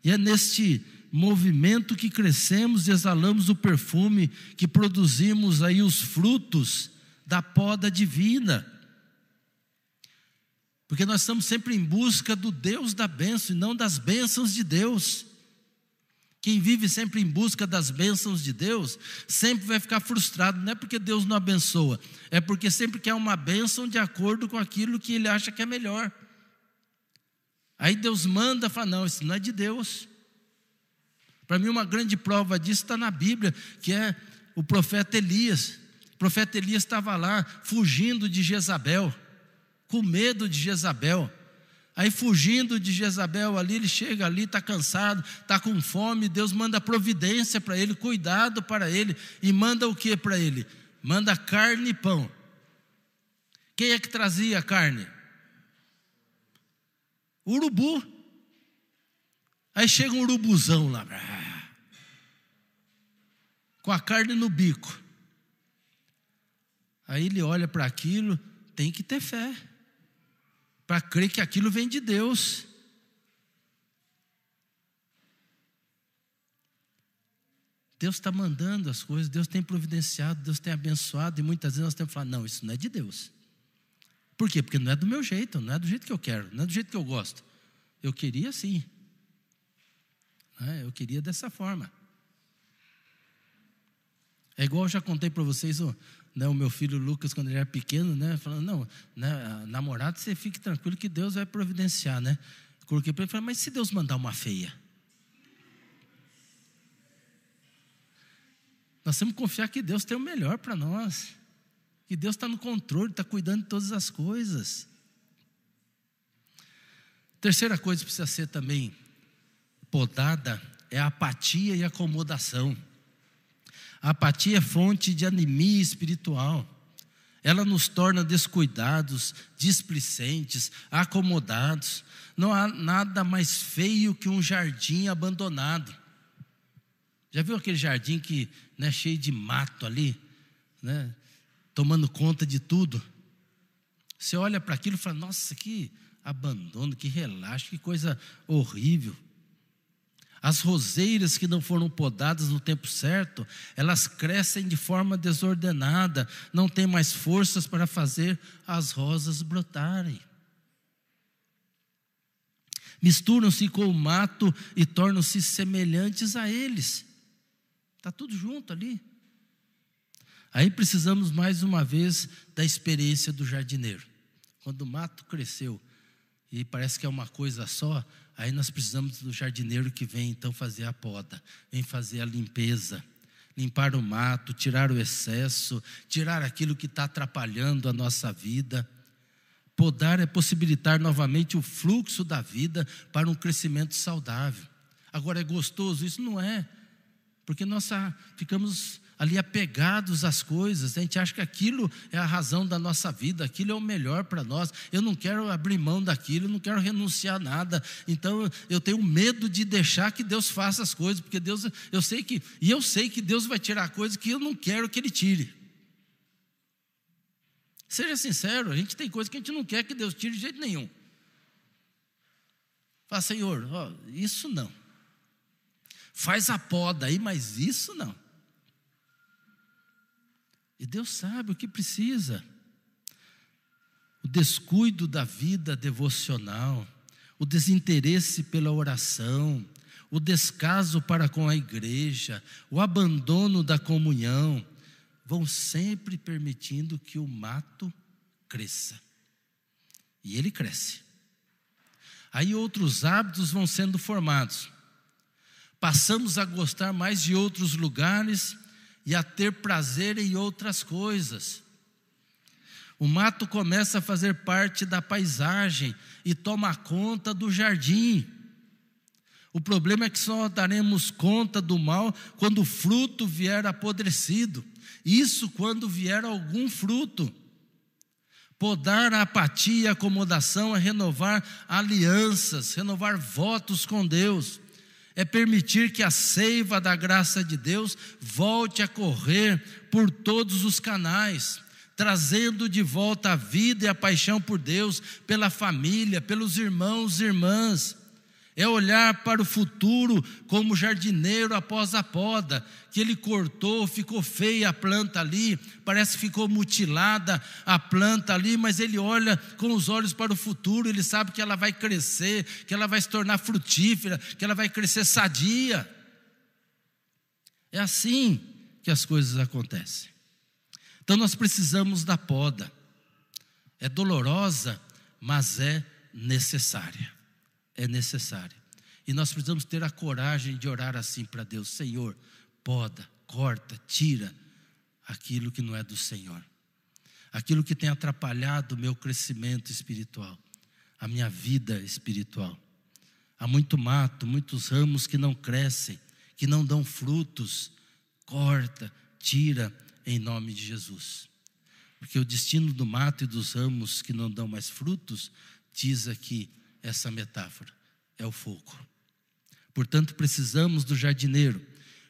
E 0.02 0.10
é 0.10 0.18
neste 0.18 0.84
movimento 1.12 1.96
que 1.96 2.08
crescemos 2.08 2.86
e 2.86 2.92
exalamos 2.92 3.48
o 3.48 3.54
perfume, 3.54 4.28
que 4.56 4.66
produzimos 4.66 5.62
aí 5.62 5.82
os 5.82 6.00
frutos 6.00 6.90
da 7.26 7.42
poda 7.42 7.90
divina. 7.90 8.66
Porque 10.86 11.06
nós 11.06 11.20
estamos 11.20 11.44
sempre 11.44 11.74
em 11.74 11.84
busca 11.84 12.34
do 12.34 12.50
Deus 12.50 12.94
da 12.94 13.06
bênção 13.06 13.54
e 13.54 13.58
não 13.58 13.74
das 13.76 13.98
bênçãos 13.98 14.52
de 14.52 14.64
Deus. 14.64 15.26
Quem 16.42 16.58
vive 16.58 16.88
sempre 16.88 17.20
em 17.20 17.26
busca 17.26 17.66
das 17.66 17.90
bênçãos 17.90 18.42
de 18.42 18.52
Deus, 18.52 18.98
sempre 19.28 19.66
vai 19.66 19.78
ficar 19.78 20.00
frustrado, 20.00 20.58
não 20.60 20.72
é 20.72 20.74
porque 20.74 20.98
Deus 20.98 21.26
não 21.26 21.36
abençoa, 21.36 22.00
é 22.30 22.40
porque 22.40 22.70
sempre 22.70 22.98
quer 22.98 23.12
uma 23.12 23.36
bênção 23.36 23.86
de 23.86 23.98
acordo 23.98 24.48
com 24.48 24.56
aquilo 24.56 24.98
que 24.98 25.14
ele 25.14 25.28
acha 25.28 25.52
que 25.52 25.60
é 25.60 25.66
melhor. 25.66 26.10
Aí 27.78 27.94
Deus 27.94 28.24
manda, 28.24 28.70
fala: 28.70 28.86
não, 28.86 29.06
isso 29.06 29.24
não 29.24 29.34
é 29.34 29.38
de 29.38 29.52
Deus. 29.52 30.08
Para 31.46 31.58
mim, 31.58 31.68
uma 31.68 31.84
grande 31.84 32.16
prova 32.16 32.58
disso 32.58 32.84
está 32.84 32.96
na 32.96 33.10
Bíblia, 33.10 33.52
que 33.82 33.92
é 33.92 34.14
o 34.54 34.62
profeta 34.62 35.18
Elias. 35.18 35.78
O 36.14 36.16
profeta 36.18 36.56
Elias 36.56 36.84
estava 36.84 37.16
lá, 37.16 37.44
fugindo 37.64 38.28
de 38.28 38.42
Jezabel, 38.42 39.12
com 39.88 40.02
medo 40.02 40.48
de 40.48 40.58
Jezabel. 40.58 41.30
Aí 42.00 42.10
fugindo 42.10 42.80
de 42.80 42.92
Jezabel 42.92 43.58
ali, 43.58 43.74
ele 43.74 43.86
chega 43.86 44.24
ali, 44.24 44.44
está 44.44 44.58
cansado, 44.58 45.22
está 45.22 45.60
com 45.60 45.82
fome, 45.82 46.30
Deus 46.30 46.50
manda 46.50 46.80
providência 46.80 47.60
para 47.60 47.76
ele, 47.76 47.94
cuidado 47.94 48.62
para 48.62 48.90
ele, 48.90 49.14
e 49.42 49.52
manda 49.52 49.86
o 49.86 49.94
que 49.94 50.16
para 50.16 50.38
ele? 50.38 50.66
Manda 51.02 51.36
carne 51.36 51.90
e 51.90 51.94
pão. 51.94 52.32
Quem 53.76 53.90
é 53.90 53.98
que 53.98 54.08
trazia 54.08 54.60
a 54.60 54.62
carne? 54.62 55.06
Urubu. 57.46 58.02
Aí 59.74 59.86
chega 59.86 60.14
um 60.14 60.22
urubuzão 60.22 60.90
lá, 60.90 61.06
com 63.82 63.92
a 63.92 64.00
carne 64.00 64.34
no 64.34 64.48
bico. 64.48 64.98
Aí 67.06 67.26
ele 67.26 67.42
olha 67.42 67.68
para 67.68 67.84
aquilo, 67.84 68.38
tem 68.74 68.90
que 68.90 69.02
ter 69.02 69.20
fé 69.20 69.54
para 70.90 71.00
crer 71.00 71.30
que 71.30 71.40
aquilo 71.40 71.70
vem 71.70 71.88
de 71.88 72.00
Deus. 72.00 72.66
Deus 77.96 78.16
está 78.16 78.32
mandando 78.32 78.90
as 78.90 79.04
coisas, 79.04 79.28
Deus 79.28 79.46
tem 79.46 79.62
providenciado, 79.62 80.42
Deus 80.42 80.58
tem 80.58 80.72
abençoado, 80.72 81.38
e 81.38 81.44
muitas 81.44 81.74
vezes 81.74 81.84
nós 81.84 81.94
temos 81.94 82.10
que 82.10 82.14
falar: 82.14 82.24
não, 82.24 82.44
isso 82.44 82.66
não 82.66 82.74
é 82.74 82.76
de 82.76 82.88
Deus. 82.88 83.30
Por 84.36 84.50
quê? 84.50 84.64
Porque 84.64 84.80
não 84.80 84.90
é 84.90 84.96
do 84.96 85.06
meu 85.06 85.22
jeito, 85.22 85.60
não 85.60 85.74
é 85.74 85.78
do 85.78 85.86
jeito 85.86 86.04
que 86.04 86.12
eu 86.12 86.18
quero, 86.18 86.52
não 86.52 86.64
é 86.64 86.66
do 86.66 86.72
jeito 86.72 86.90
que 86.90 86.96
eu 86.96 87.04
gosto. 87.04 87.44
Eu 88.02 88.12
queria 88.12 88.48
assim. 88.48 88.84
É, 90.60 90.82
eu 90.82 90.90
queria 90.90 91.22
dessa 91.22 91.48
forma. 91.48 91.88
É 94.56 94.64
igual 94.64 94.86
eu 94.86 94.88
já 94.88 95.00
contei 95.00 95.30
para 95.30 95.44
vocês, 95.44 95.78
né, 96.34 96.46
o 96.46 96.54
meu 96.54 96.70
filho 96.70 96.98
Lucas, 96.98 97.34
quando 97.34 97.48
ele 97.48 97.56
era 97.56 97.66
pequeno, 97.66 98.14
né, 98.14 98.36
falando, 98.36 98.62
não, 98.62 98.88
né, 99.16 99.64
namorado, 99.66 100.18
você 100.18 100.34
fique 100.34 100.60
tranquilo 100.60 100.96
que 100.96 101.08
Deus 101.08 101.34
vai 101.34 101.44
providenciar, 101.44 102.20
né? 102.20 102.38
Coloquei 102.86 103.12
para 103.12 103.24
ele, 103.24 103.30
falei, 103.30 103.46
mas 103.46 103.58
se 103.58 103.70
Deus 103.70 103.90
mandar 103.90 104.16
uma 104.16 104.32
feia? 104.32 104.72
Nós 109.04 109.18
temos 109.18 109.34
que 109.34 109.38
confiar 109.40 109.68
que 109.68 109.82
Deus 109.82 110.04
tem 110.04 110.16
o 110.16 110.20
melhor 110.20 110.58
para 110.58 110.76
nós, 110.76 111.28
que 112.06 112.16
Deus 112.16 112.36
está 112.36 112.48
no 112.48 112.58
controle, 112.58 113.10
está 113.10 113.24
cuidando 113.24 113.62
de 113.62 113.68
todas 113.68 113.92
as 113.92 114.10
coisas. 114.10 114.88
Terceira 117.40 117.78
coisa 117.78 118.00
que 118.00 118.06
precisa 118.06 118.26
ser 118.26 118.48
também 118.48 118.94
podada 119.90 120.60
é 120.90 120.98
a 120.98 121.06
apatia 121.06 121.74
e 121.74 121.82
acomodação. 121.82 122.76
A 124.02 124.10
apatia 124.10 124.58
é 124.58 124.60
fonte 124.60 125.14
de 125.14 125.26
anemia 125.26 125.80
espiritual. 125.80 126.66
Ela 127.42 127.64
nos 127.64 127.88
torna 127.88 128.22
descuidados, 128.22 129.34
displicentes, 129.56 130.70
acomodados. 130.90 132.04
Não 132.36 132.52
há 132.52 132.68
nada 132.68 133.24
mais 133.24 133.62
feio 133.62 134.14
que 134.14 134.28
um 134.28 134.42
jardim 134.42 135.08
abandonado. 135.08 135.94
Já 137.30 137.42
viu 137.42 137.56
aquele 137.56 137.76
jardim 137.76 138.18
que 138.18 138.48
né, 138.76 138.90
cheio 138.90 139.16
de 139.16 139.30
mato 139.30 139.86
ali, 139.86 140.20
né, 140.82 141.14
tomando 141.74 142.08
conta 142.08 142.44
de 142.44 142.58
tudo? 142.58 143.02
Você 144.18 144.36
olha 144.36 144.60
para 144.60 144.74
aquilo 144.74 144.96
e 144.96 144.98
fala: 144.98 145.18
Nossa, 145.18 145.54
que 145.54 145.90
abandono, 146.24 146.96
que 146.96 147.08
relaxo, 147.08 147.70
que 147.70 147.78
coisa 147.78 148.18
horrível. 148.46 149.16
As 150.42 150.60
roseiras 150.60 151.36
que 151.36 151.46
não 151.46 151.60
foram 151.60 151.90
podadas 151.90 152.48
no 152.48 152.58
tempo 152.58 152.86
certo, 152.86 153.46
elas 153.76 154.06
crescem 154.06 154.66
de 154.66 154.76
forma 154.76 155.16
desordenada, 155.16 156.26
não 156.52 156.68
têm 156.68 156.86
mais 156.86 157.12
forças 157.12 157.66
para 157.66 157.86
fazer 157.86 158.38
as 158.66 158.92
rosas 158.92 159.42
brotarem. 159.42 160.20
Misturam-se 163.02 163.68
com 163.68 163.86
o 163.86 163.94
mato 163.94 164.54
e 164.74 164.86
tornam-se 164.86 165.40
semelhantes 165.42 166.36
a 166.36 166.48
eles. 166.48 167.04
Está 167.96 168.10
tudo 168.10 168.34
junto 168.34 168.72
ali. 168.72 169.00
Aí 170.52 170.70
precisamos 170.70 171.30
mais 171.30 171.62
uma 171.62 171.84
vez 171.84 172.28
da 172.54 172.64
experiência 172.64 173.32
do 173.32 173.44
jardineiro. 173.44 174.06
Quando 174.64 174.82
o 174.82 174.86
mato 174.86 175.24
cresceu 175.26 175.80
e 176.50 176.64
parece 176.64 176.98
que 176.98 177.06
é 177.06 177.08
uma 177.08 177.26
coisa 177.26 177.66
só, 177.66 178.04
aí 178.36 178.52
nós 178.52 178.70
precisamos 178.70 179.20
do 179.20 179.32
jardineiro 179.32 179.90
que 179.90 180.04
vem 180.04 180.30
então 180.30 180.52
fazer 180.52 180.84
a 180.84 180.92
poda, 180.92 181.42
vem 181.70 181.82
fazer 181.82 182.20
a 182.20 182.24
limpeza, 182.24 183.02
limpar 183.56 183.94
o 183.94 184.02
mato, 184.02 184.52
tirar 184.52 184.90
o 184.90 184.98
excesso, 184.98 185.82
tirar 186.08 186.42
aquilo 186.42 186.76
que 186.76 186.86
está 186.86 187.04
atrapalhando 187.04 187.88
a 187.88 187.92
nossa 187.92 188.32
vida. 188.32 188.88
Podar 189.76 190.20
é 190.20 190.26
possibilitar 190.26 191.00
novamente 191.00 191.56
o 191.56 191.62
fluxo 191.62 192.22
da 192.22 192.40
vida 192.40 192.86
para 193.12 193.28
um 193.28 193.34
crescimento 193.34 193.94
saudável. 193.94 194.66
Agora 195.12 195.40
é 195.40 195.44
gostoso? 195.44 196.04
Isso 196.04 196.20
não 196.22 196.40
é 196.40 196.66
porque 197.50 197.64
nós 197.64 197.90
ficamos 198.36 199.00
ali 199.20 199.36
apegados 199.36 200.24
às 200.24 200.42
coisas, 200.42 200.96
a 200.96 201.02
gente 201.02 201.18
acha 201.18 201.34
que 201.34 201.42
aquilo 201.42 201.92
é 202.10 202.16
a 202.16 202.24
razão 202.24 202.66
da 202.66 202.78
nossa 202.78 203.12
vida, 203.12 203.44
aquilo 203.44 203.70
é 203.70 203.74
o 203.74 203.80
melhor 203.80 204.24
para 204.24 204.42
nós. 204.42 204.72
Eu 204.90 205.02
não 205.02 205.14
quero 205.14 205.50
abrir 205.50 205.76
mão 205.76 206.02
daquilo, 206.02 206.46
eu 206.46 206.50
não 206.50 206.58
quero 206.58 206.80
renunciar 206.80 207.36
a 207.36 207.38
nada. 207.38 207.82
Então 208.08 208.50
eu 208.70 208.80
tenho 208.80 209.02
medo 209.02 209.46
de 209.46 209.62
deixar 209.62 210.10
que 210.10 210.24
Deus 210.24 210.48
faça 210.48 210.82
as 210.82 210.94
coisas, 210.94 211.20
porque 211.20 211.38
Deus, 211.38 211.66
eu 211.92 212.00
sei 212.00 212.22
que, 212.22 212.42
e 212.62 212.70
eu 212.70 212.80
sei 212.80 213.10
que 213.10 213.20
Deus 213.20 213.44
vai 213.44 213.58
tirar 213.58 213.90
coisas 213.90 214.16
que 214.16 214.30
eu 214.30 214.38
não 214.38 214.54
quero 214.54 214.88
que 214.88 214.98
Ele 214.98 215.10
tire. 215.10 215.52
Seja 217.86 218.16
sincero, 218.16 218.72
a 218.72 218.76
gente 218.76 218.96
tem 218.96 219.10
coisas 219.10 219.28
que 219.28 219.36
a 219.36 219.40
gente 219.40 219.52
não 219.52 219.66
quer 219.66 219.84
que 219.84 219.92
Deus 219.92 220.14
tire 220.14 220.34
de 220.34 220.40
jeito 220.40 220.58
nenhum. 220.58 220.88
Fala, 223.06 223.20
Senhor, 223.20 223.68
ó, 223.70 223.92
isso 224.14 224.48
não. 224.48 224.72
Faz 226.14 226.48
a 226.48 226.58
poda 226.58 227.04
aí, 227.04 227.18
mas 227.18 227.58
isso 227.58 227.94
não. 227.94 228.14
E 230.80 230.86
Deus 230.86 231.10
sabe 231.10 231.52
o 231.52 231.54
que 231.54 231.68
precisa. 231.68 232.42
O 234.24 234.28
descuido 234.28 235.06
da 235.06 235.22
vida 235.22 235.76
devocional, 235.76 236.88
o 237.38 237.46
desinteresse 237.46 238.42
pela 238.44 238.72
oração, 238.72 239.64
o 240.10 240.18
descaso 240.18 241.00
para 241.00 241.28
com 241.28 241.48
a 241.48 241.54
igreja, 241.54 242.42
o 242.70 242.80
abandono 242.80 243.62
da 243.62 243.78
comunhão, 243.78 244.66
vão 245.24 245.46
sempre 245.46 246.16
permitindo 246.16 246.98
que 246.98 247.18
o 247.18 247.28
mato 247.28 247.92
cresça. 248.48 249.00
E 250.24 250.36
ele 250.36 250.50
cresce. 250.50 251.02
Aí 252.32 252.54
outros 252.54 253.04
hábitos 253.04 253.52
vão 253.52 253.66
sendo 253.66 253.98
formados 253.98 254.70
passamos 255.80 256.36
a 256.36 256.44
gostar 256.44 256.92
mais 256.92 257.22
de 257.22 257.34
outros 257.34 257.74
lugares 257.74 258.56
e 259.10 259.14
a 259.16 259.24
ter 259.24 259.50
prazer 259.50 260.18
em 260.18 260.36
outras 260.36 260.84
coisas. 260.84 261.64
O 262.96 263.08
mato 263.08 263.44
começa 263.44 263.98
a 263.98 264.00
fazer 264.00 264.44
parte 264.44 264.86
da 264.86 265.02
paisagem 265.02 265.92
e 266.24 266.32
toma 266.32 266.76
conta 266.76 267.34
do 267.34 267.50
jardim. 267.50 268.24
O 269.52 269.60
problema 269.60 270.04
é 270.04 270.10
que 270.10 270.18
só 270.18 270.48
daremos 270.48 271.10
conta 271.10 271.60
do 271.60 271.76
mal 271.76 272.14
quando 272.36 272.60
o 272.60 272.64
fruto 272.64 273.26
vier 273.26 273.66
apodrecido. 273.66 274.64
Isso 275.04 275.50
quando 275.50 275.88
vier 275.88 276.24
algum 276.24 276.70
fruto. 276.70 277.34
Podar 278.60 279.12
a 279.12 279.22
apatia 279.22 279.86
e 279.86 279.88
acomodação 279.88 280.76
é 280.76 280.78
renovar 280.78 281.44
alianças, 281.66 282.74
renovar 282.74 283.18
votos 283.18 283.84
com 283.84 284.06
Deus 284.06 284.59
é 285.20 285.24
permitir 285.26 285.92
que 285.92 286.02
a 286.02 286.10
seiva 286.10 286.80
da 286.80 286.96
graça 286.96 287.44
de 287.44 287.54
Deus 287.54 287.94
volte 288.18 288.80
a 288.80 288.88
correr 288.88 289.62
por 289.90 290.10
todos 290.10 290.64
os 290.64 290.80
canais, 290.80 291.60
trazendo 291.94 292.66
de 292.66 292.80
volta 292.80 293.32
a 293.32 293.36
vida 293.36 293.84
e 293.84 293.88
a 293.88 293.94
paixão 293.94 294.40
por 294.40 294.58
Deus, 294.58 295.02
pela 295.26 295.50
família, 295.50 296.22
pelos 296.22 296.56
irmãos 296.56 297.20
e 297.20 297.24
irmãs 297.24 297.99
é 298.56 298.66
olhar 298.66 299.22
para 299.22 299.40
o 299.40 299.44
futuro 299.44 300.22
como 300.46 300.76
jardineiro 300.76 301.54
após 301.54 301.94
a 301.94 302.02
poda, 302.02 302.64
que 302.90 303.00
ele 303.00 303.14
cortou, 303.14 303.86
ficou 303.86 304.20
feia 304.22 304.70
a 304.70 304.72
planta 304.72 305.20
ali, 305.20 305.56
parece 305.84 306.14
que 306.14 306.26
ficou 306.26 306.48
mutilada 306.48 307.40
a 307.64 307.78
planta 307.78 308.34
ali, 308.34 308.56
mas 308.56 308.80
ele 308.80 308.98
olha 308.98 309.36
com 309.56 309.72
os 309.72 309.88
olhos 309.88 310.12
para 310.12 310.32
o 310.32 310.36
futuro, 310.36 310.88
ele 310.88 311.02
sabe 311.02 311.32
que 311.32 311.40
ela 311.40 311.56
vai 311.56 311.72
crescer, 311.72 312.44
que 312.66 312.74
ela 312.74 312.86
vai 312.86 313.00
se 313.00 313.08
tornar 313.08 313.38
frutífera, 313.38 314.18
que 314.18 314.44
ela 314.44 314.54
vai 314.54 314.68
crescer 314.68 315.04
sadia. 315.04 315.88
É 317.70 317.78
assim 317.78 318.40
que 318.82 318.90
as 318.90 319.04
coisas 319.04 319.38
acontecem. 319.38 320.10
Então 321.02 321.16
nós 321.16 321.34
precisamos 321.34 322.04
da 322.04 322.18
poda. 322.18 322.70
É 323.78 323.88
dolorosa, 323.88 324.80
mas 325.20 325.60
é 325.60 325.84
necessária 326.12 327.19
é 327.80 327.88
necessária. 327.88 328.56
E 329.06 329.12
nós 329.14 329.32
precisamos 329.32 329.64
ter 329.64 329.82
a 329.82 329.90
coragem 329.90 330.56
de 330.56 330.68
orar 330.68 330.96
assim 330.96 331.24
para 331.24 331.42
Deus: 331.44 331.68
Senhor, 331.68 332.16
poda, 332.62 333.08
corta, 333.26 333.80
tira 333.88 334.34
aquilo 335.06 335.50
que 335.50 335.62
não 335.62 335.74
é 335.74 335.82
do 335.82 335.96
Senhor, 335.96 336.44
aquilo 337.32 337.64
que 337.64 337.74
tem 337.74 337.88
atrapalhado 337.88 338.74
o 338.74 338.78
meu 338.78 338.94
crescimento 338.94 339.72
espiritual, 339.72 340.38
a 340.98 341.08
minha 341.08 341.28
vida 341.28 341.78
espiritual. 341.80 342.58
Há 343.38 343.46
muito 343.46 343.78
mato, 343.78 344.26
muitos 344.26 344.68
ramos 344.68 345.06
que 345.06 345.16
não 345.16 345.34
crescem, 345.34 345.98
que 346.36 346.46
não 346.46 346.64
dão 346.64 346.84
frutos. 346.84 347.72
Corta, 348.26 348.92
tira 349.18 349.74
em 350.04 350.18
nome 350.18 350.52
de 350.52 350.66
Jesus. 350.66 351.28
Porque 351.98 352.18
o 352.18 352.24
destino 352.24 352.72
do 352.72 352.84
mato 352.84 353.24
e 353.24 353.26
dos 353.26 353.54
ramos 353.54 354.02
que 354.02 354.12
não 354.12 354.30
dão 354.30 354.46
mais 354.46 354.68
frutos, 354.68 355.32
diz 355.72 356.06
aqui, 356.06 356.50
essa 356.82 357.10
metáfora, 357.10 357.72
é 358.20 358.26
o 358.26 358.30
fogo. 358.30 358.78
Portanto, 359.72 360.14
precisamos 360.14 360.84
do 360.84 360.94
jardineiro 360.94 361.64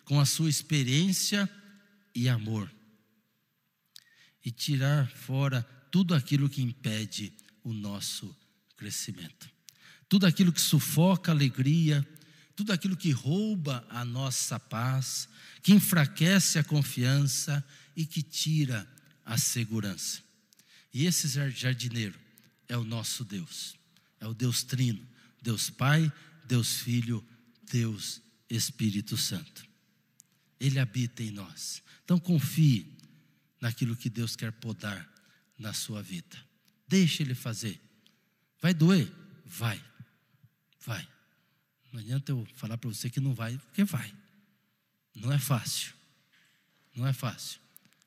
com 0.05 0.19
a 0.19 0.27
sua 0.27 0.51
experiência 0.51 1.49
e 2.13 2.29
amor 2.29 2.71
e 4.45 4.51
tirar 4.51 5.09
fora 5.09 5.63
tudo 5.91 6.15
aquilo 6.15 6.49
que 6.49 6.63
impede 6.63 7.33
o 7.63 7.73
nosso 7.73 8.35
crescimento. 8.77 9.49
Tudo 10.09 10.27
aquilo 10.27 10.53
que 10.53 10.61
sufoca 10.61 11.31
a 11.31 11.35
alegria, 11.35 12.07
tudo 12.57 12.73
aquilo 12.73 12.97
que 12.97 13.13
rouba 13.13 13.87
a 13.89 14.05
nossa 14.05 14.59
paz, 14.59 15.29
que 15.63 15.73
enfraquece 15.73 16.59
a 16.59 16.65
confiança 16.65 17.65
e 17.95 18.05
que 18.05 18.23
tira 18.23 18.89
a 19.25 19.39
segurança. 19.39 20.21
E 20.93 21.07
esse 21.07 21.29
jardineiro 21.51 22.19
é 22.67 22.77
o 22.77 22.83
nosso 22.83 23.25
Deus, 23.25 23.77
é 24.19 24.27
o 24.27 24.35
Deus 24.35 24.65
Trino, 24.65 25.07
Deus 25.41 25.71
Pai, 25.71 26.13
Deus 26.47 26.81
Filho, 26.81 27.25
Deus 27.71 28.21
Espírito 28.49 29.17
Santo. 29.17 29.65
Ele 30.59 30.79
habita 30.79 31.23
em 31.23 31.31
nós. 31.31 31.83
Então 32.05 32.19
confie 32.19 32.99
naquilo 33.61 33.97
que 33.97 34.11
Deus 34.11 34.37
quer 34.37 34.53
podar 34.53 35.09
na 35.59 35.73
sua 35.73 36.03
vida. 36.03 36.37
Deixe 36.89 37.23
Ele 37.23 37.35
fazer. 37.35 37.81
Vai 38.61 38.75
doer? 38.75 39.11
Vai. 39.47 39.83
Vai. 40.85 41.09
Não 41.93 42.01
adianta 42.01 42.33
eu 42.33 42.47
falar 42.55 42.79
para 42.79 42.89
você 42.89 43.09
que 43.09 43.21
não 43.21 43.35
vai, 43.35 43.57
porque 43.59 43.85
vai. 43.85 44.15
Não 45.15 45.33
é 45.33 45.39
fácil. 45.39 45.93
Não 46.95 47.07
é 47.07 47.13
fácil. 47.13 47.61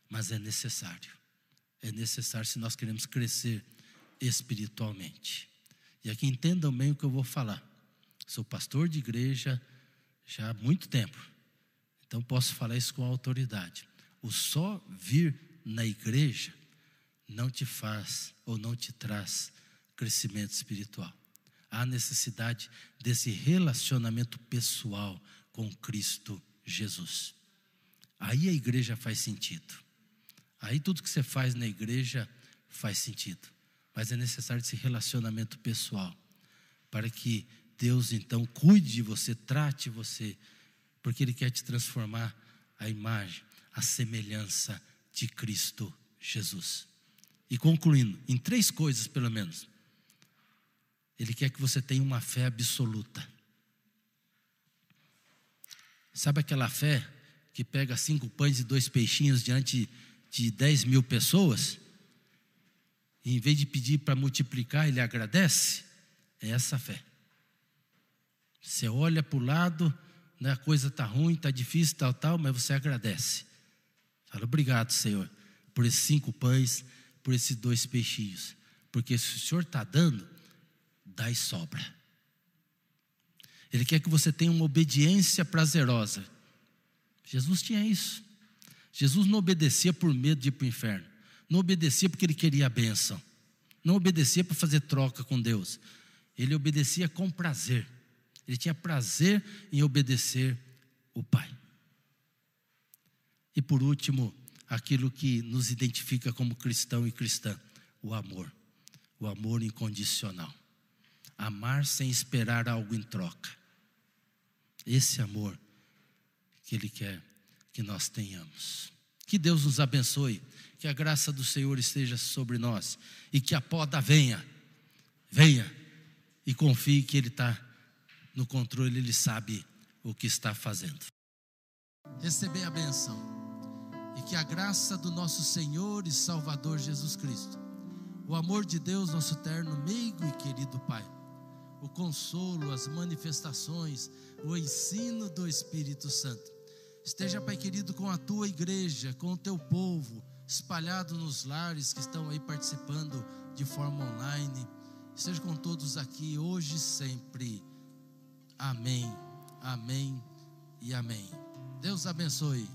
Mas 0.10 0.32
é 0.32 0.40
necessário. 0.40 1.12
É 1.82 1.92
necessário 1.92 2.48
se 2.48 2.60
nós 2.60 2.76
queremos 2.76 3.06
crescer 3.06 3.64
espiritualmente. 4.20 5.50
E 6.04 6.10
aqui 6.10 6.28
entendam 6.28 6.72
bem 6.72 6.92
o 6.92 6.96
que 6.96 7.04
eu 7.04 7.10
vou 7.10 7.24
falar. 7.24 7.64
Sou 8.28 8.44
pastor 8.44 8.90
de 8.90 9.00
igreja 9.00 9.62
já 10.26 10.50
há 10.50 10.54
muito 10.54 10.88
tempo. 10.88 11.18
Então 12.06 12.22
posso 12.22 12.54
falar 12.56 12.78
isso 12.78 12.94
com 12.94 13.04
autoridade. 13.04 13.88
O 14.22 14.32
só 14.32 14.84
vir 14.90 15.40
na 15.66 15.86
igreja 15.86 16.54
não 17.28 17.50
te 17.50 17.66
faz 17.66 18.34
ou 18.46 18.58
não 18.58 18.76
te 18.76 18.92
traz 18.92 19.52
crescimento 19.96 20.52
espiritual. 20.52 21.12
Há 21.70 21.86
necessidade 21.86 22.70
desse 23.02 23.32
relacionamento 23.32 24.38
pessoal 24.40 25.20
com 25.52 25.74
Cristo 25.76 26.42
Jesus. 26.66 27.34
Aí 28.20 28.48
a 28.48 28.54
igreja 28.54 28.96
faz 28.96 29.20
sentido. 29.20 29.74
Aí 30.60 30.80
tudo 30.80 31.02
que 31.02 31.10
você 31.10 31.24
faz 31.24 31.56
na 31.56 31.68
igreja 31.68 32.30
faz 32.68 32.98
sentido. 32.98 33.48
Mas 33.96 34.12
é 34.12 34.18
necessário 34.18 34.62
esse 34.62 34.76
relacionamento 34.76 35.58
pessoal 35.60 36.16
para 36.90 37.10
que 37.10 37.46
Deus 37.78 38.14
então 38.14 38.46
cuide 38.46 38.92
de 38.94 39.02
você, 39.02 39.36
trate 39.36 39.90
você, 39.90 40.38
porque 41.02 41.24
Ele 41.24 41.34
quer 41.34 41.50
te 41.50 41.64
transformar 41.64 42.36
a 42.80 42.88
imagem, 42.90 43.44
a 43.74 43.82
semelhança 43.82 44.82
de 45.12 45.28
Cristo 45.28 45.94
Jesus. 46.20 46.88
E 47.50 47.58
concluindo, 47.58 48.20
em 48.28 48.38
três 48.38 48.72
coisas 48.72 49.08
pelo 49.08 49.30
menos. 49.30 49.68
Ele 51.20 51.34
quer 51.34 51.50
que 51.50 51.62
você 51.62 51.82
tenha 51.82 52.02
uma 52.02 52.20
fé 52.20 52.46
absoluta. 52.46 53.28
Sabe 56.14 56.40
aquela 56.40 56.70
fé 56.70 57.08
que 57.54 57.64
pega 57.64 57.96
cinco 57.98 58.30
pães 58.30 58.60
e 58.60 58.64
dois 58.64 58.88
peixinhos 58.88 59.44
diante 59.44 59.90
de 60.32 60.52
dez 60.52 60.84
mil 60.84 61.04
pessoas? 61.04 61.80
E 63.24 63.36
em 63.36 63.40
vez 63.40 63.58
de 63.58 63.66
pedir 63.66 64.00
para 64.00 64.16
multiplicar, 64.16 64.88
ele 64.88 65.00
agradece? 65.00 65.84
É 66.42 66.50
essa 66.50 66.78
fé. 66.78 67.02
Você 68.62 68.88
olha 68.88 69.22
para 69.22 69.38
o 69.38 69.42
lado, 69.42 69.94
né, 70.40 70.52
a 70.52 70.58
coisa 70.58 70.88
está 70.88 71.06
ruim, 71.06 71.34
está 71.34 71.52
difícil, 71.52 71.96
tal, 71.96 72.14
tal, 72.14 72.38
mas 72.38 72.54
você 72.54 72.74
agradece. 72.74 73.46
Fala, 74.28 74.44
obrigado, 74.46 74.92
Senhor, 74.92 75.30
por 75.74 75.86
esses 75.86 76.00
cinco 76.00 76.34
pães, 76.34 76.84
por 77.24 77.34
esses 77.34 77.56
dois 77.56 77.86
peixinhos. 77.86 78.56
Porque 78.92 79.18
se 79.18 79.38
o 79.38 79.40
Senhor 79.40 79.62
está 79.62 79.84
dando, 79.84 80.28
dá 81.06 81.30
e 81.30 81.36
sobra. 81.36 81.84
Ele 83.72 83.86
quer 83.86 84.00
que 84.00 84.10
você 84.10 84.32
tenha 84.32 84.52
uma 84.52 84.66
obediência 84.66 85.44
prazerosa. 85.44 86.24
Jesus 87.26 87.62
tinha 87.62 87.86
isso. 87.86 88.24
Jesus 88.92 89.26
não 89.26 89.40
obedecia 89.40 89.92
por 89.92 90.14
medo 90.14 90.40
de 90.40 90.50
ir 90.50 90.52
para 90.52 90.66
o 90.66 90.68
inferno. 90.68 91.13
Não 91.50 91.60
obedecia 91.60 92.10
porque 92.10 92.26
ele 92.26 92.34
queria 92.34 92.66
a 92.66 92.70
bênção. 92.70 93.22
Não 93.84 93.96
obedecia 93.96 94.44
para 94.44 94.56
fazer 94.56 94.82
troca 94.82 95.24
com 95.24 95.42
Deus. 95.42 95.80
Ele 96.38 96.56
obedecia 96.56 97.08
com 97.08 97.30
prazer. 97.30 97.88
Ele 98.48 98.58
tinha 98.58 98.74
prazer 98.74 99.44
em 99.72 99.84
obedecer 99.84 100.58
o 101.14 101.24
Pai. 101.24 101.50
E 103.56 103.62
por 103.62 103.84
último, 103.84 104.34
aquilo 104.68 105.12
que 105.12 105.42
nos 105.44 105.70
identifica 105.70 106.34
como 106.34 106.56
cristão 106.56 107.08
e 107.08 107.12
cristã: 107.12 107.60
o 108.02 108.14
amor. 108.14 108.52
O 109.20 109.28
amor 109.28 109.62
incondicional. 109.62 110.54
Amar 111.38 111.86
sem 111.86 112.10
esperar 112.10 112.68
algo 112.68 112.94
em 112.96 113.02
troca. 113.02 113.50
Esse 114.86 115.22
amor 115.22 115.58
que 116.66 116.76
Ele 116.76 116.90
quer 116.90 117.22
que 117.72 117.82
nós 117.82 118.10
tenhamos. 118.10 118.92
Que 119.26 119.38
Deus 119.38 119.64
nos 119.66 119.80
abençoe, 119.80 120.42
que 120.84 120.88
a 120.90 120.92
graça 120.92 121.32
do 121.32 121.46
Senhor 121.46 121.80
esteja 121.80 122.18
sobre 122.18 122.58
nós 122.58 123.00
e 123.32 123.40
que 123.40 123.56
a 123.56 123.62
poda 123.62 124.02
venha, 124.02 124.46
venha 125.32 125.66
e 126.46 126.54
confie 126.54 127.02
que 127.02 127.16
Ele 127.16 127.30
está 127.30 127.58
no 128.36 128.46
controle, 128.46 128.98
Ele 128.98 129.14
sabe 129.14 129.66
o 130.04 130.14
que 130.14 130.28
está 130.28 130.54
fazendo. 130.54 131.00
Receber 132.20 132.66
a 132.66 132.70
benção 132.70 133.18
e 134.18 134.24
que 134.24 134.36
a 134.36 134.44
graça 134.44 134.98
do 134.98 135.10
nosso 135.10 135.42
Senhor 135.42 136.06
e 136.06 136.12
Salvador 136.12 136.78
Jesus 136.78 137.16
Cristo, 137.16 137.58
o 138.28 138.36
amor 138.36 138.66
de 138.66 138.78
Deus, 138.78 139.14
nosso 139.14 139.36
eterno, 139.36 139.82
meigo 139.86 140.26
e 140.28 140.32
querido 140.34 140.78
Pai, 140.82 141.10
o 141.82 141.88
consolo, 141.88 142.74
as 142.74 142.90
manifestações, 142.90 144.12
o 144.44 144.58
ensino 144.58 145.30
do 145.30 145.48
Espírito 145.48 146.10
Santo. 146.10 146.52
Esteja, 147.06 147.40
Pai 147.40 147.56
querido, 147.56 147.94
com 147.94 148.10
a 148.10 148.18
tua 148.18 148.50
igreja, 148.50 149.14
com 149.14 149.32
o 149.32 149.38
teu 149.38 149.58
povo, 149.58 150.22
espalhado 150.54 151.18
nos 151.18 151.46
lares 151.46 151.94
que 151.94 152.00
estão 152.00 152.30
aí 152.30 152.40
participando 152.40 153.26
de 153.56 153.66
forma 153.66 154.06
online. 154.06 154.68
Esteja 155.16 155.42
com 155.42 155.56
todos 155.56 155.98
aqui 155.98 156.38
hoje 156.38 156.76
e 156.76 156.80
sempre. 156.80 157.64
Amém, 158.58 159.12
amém 159.62 160.24
e 160.80 160.94
amém. 160.94 161.28
Deus 161.82 162.06
abençoe. 162.06 162.70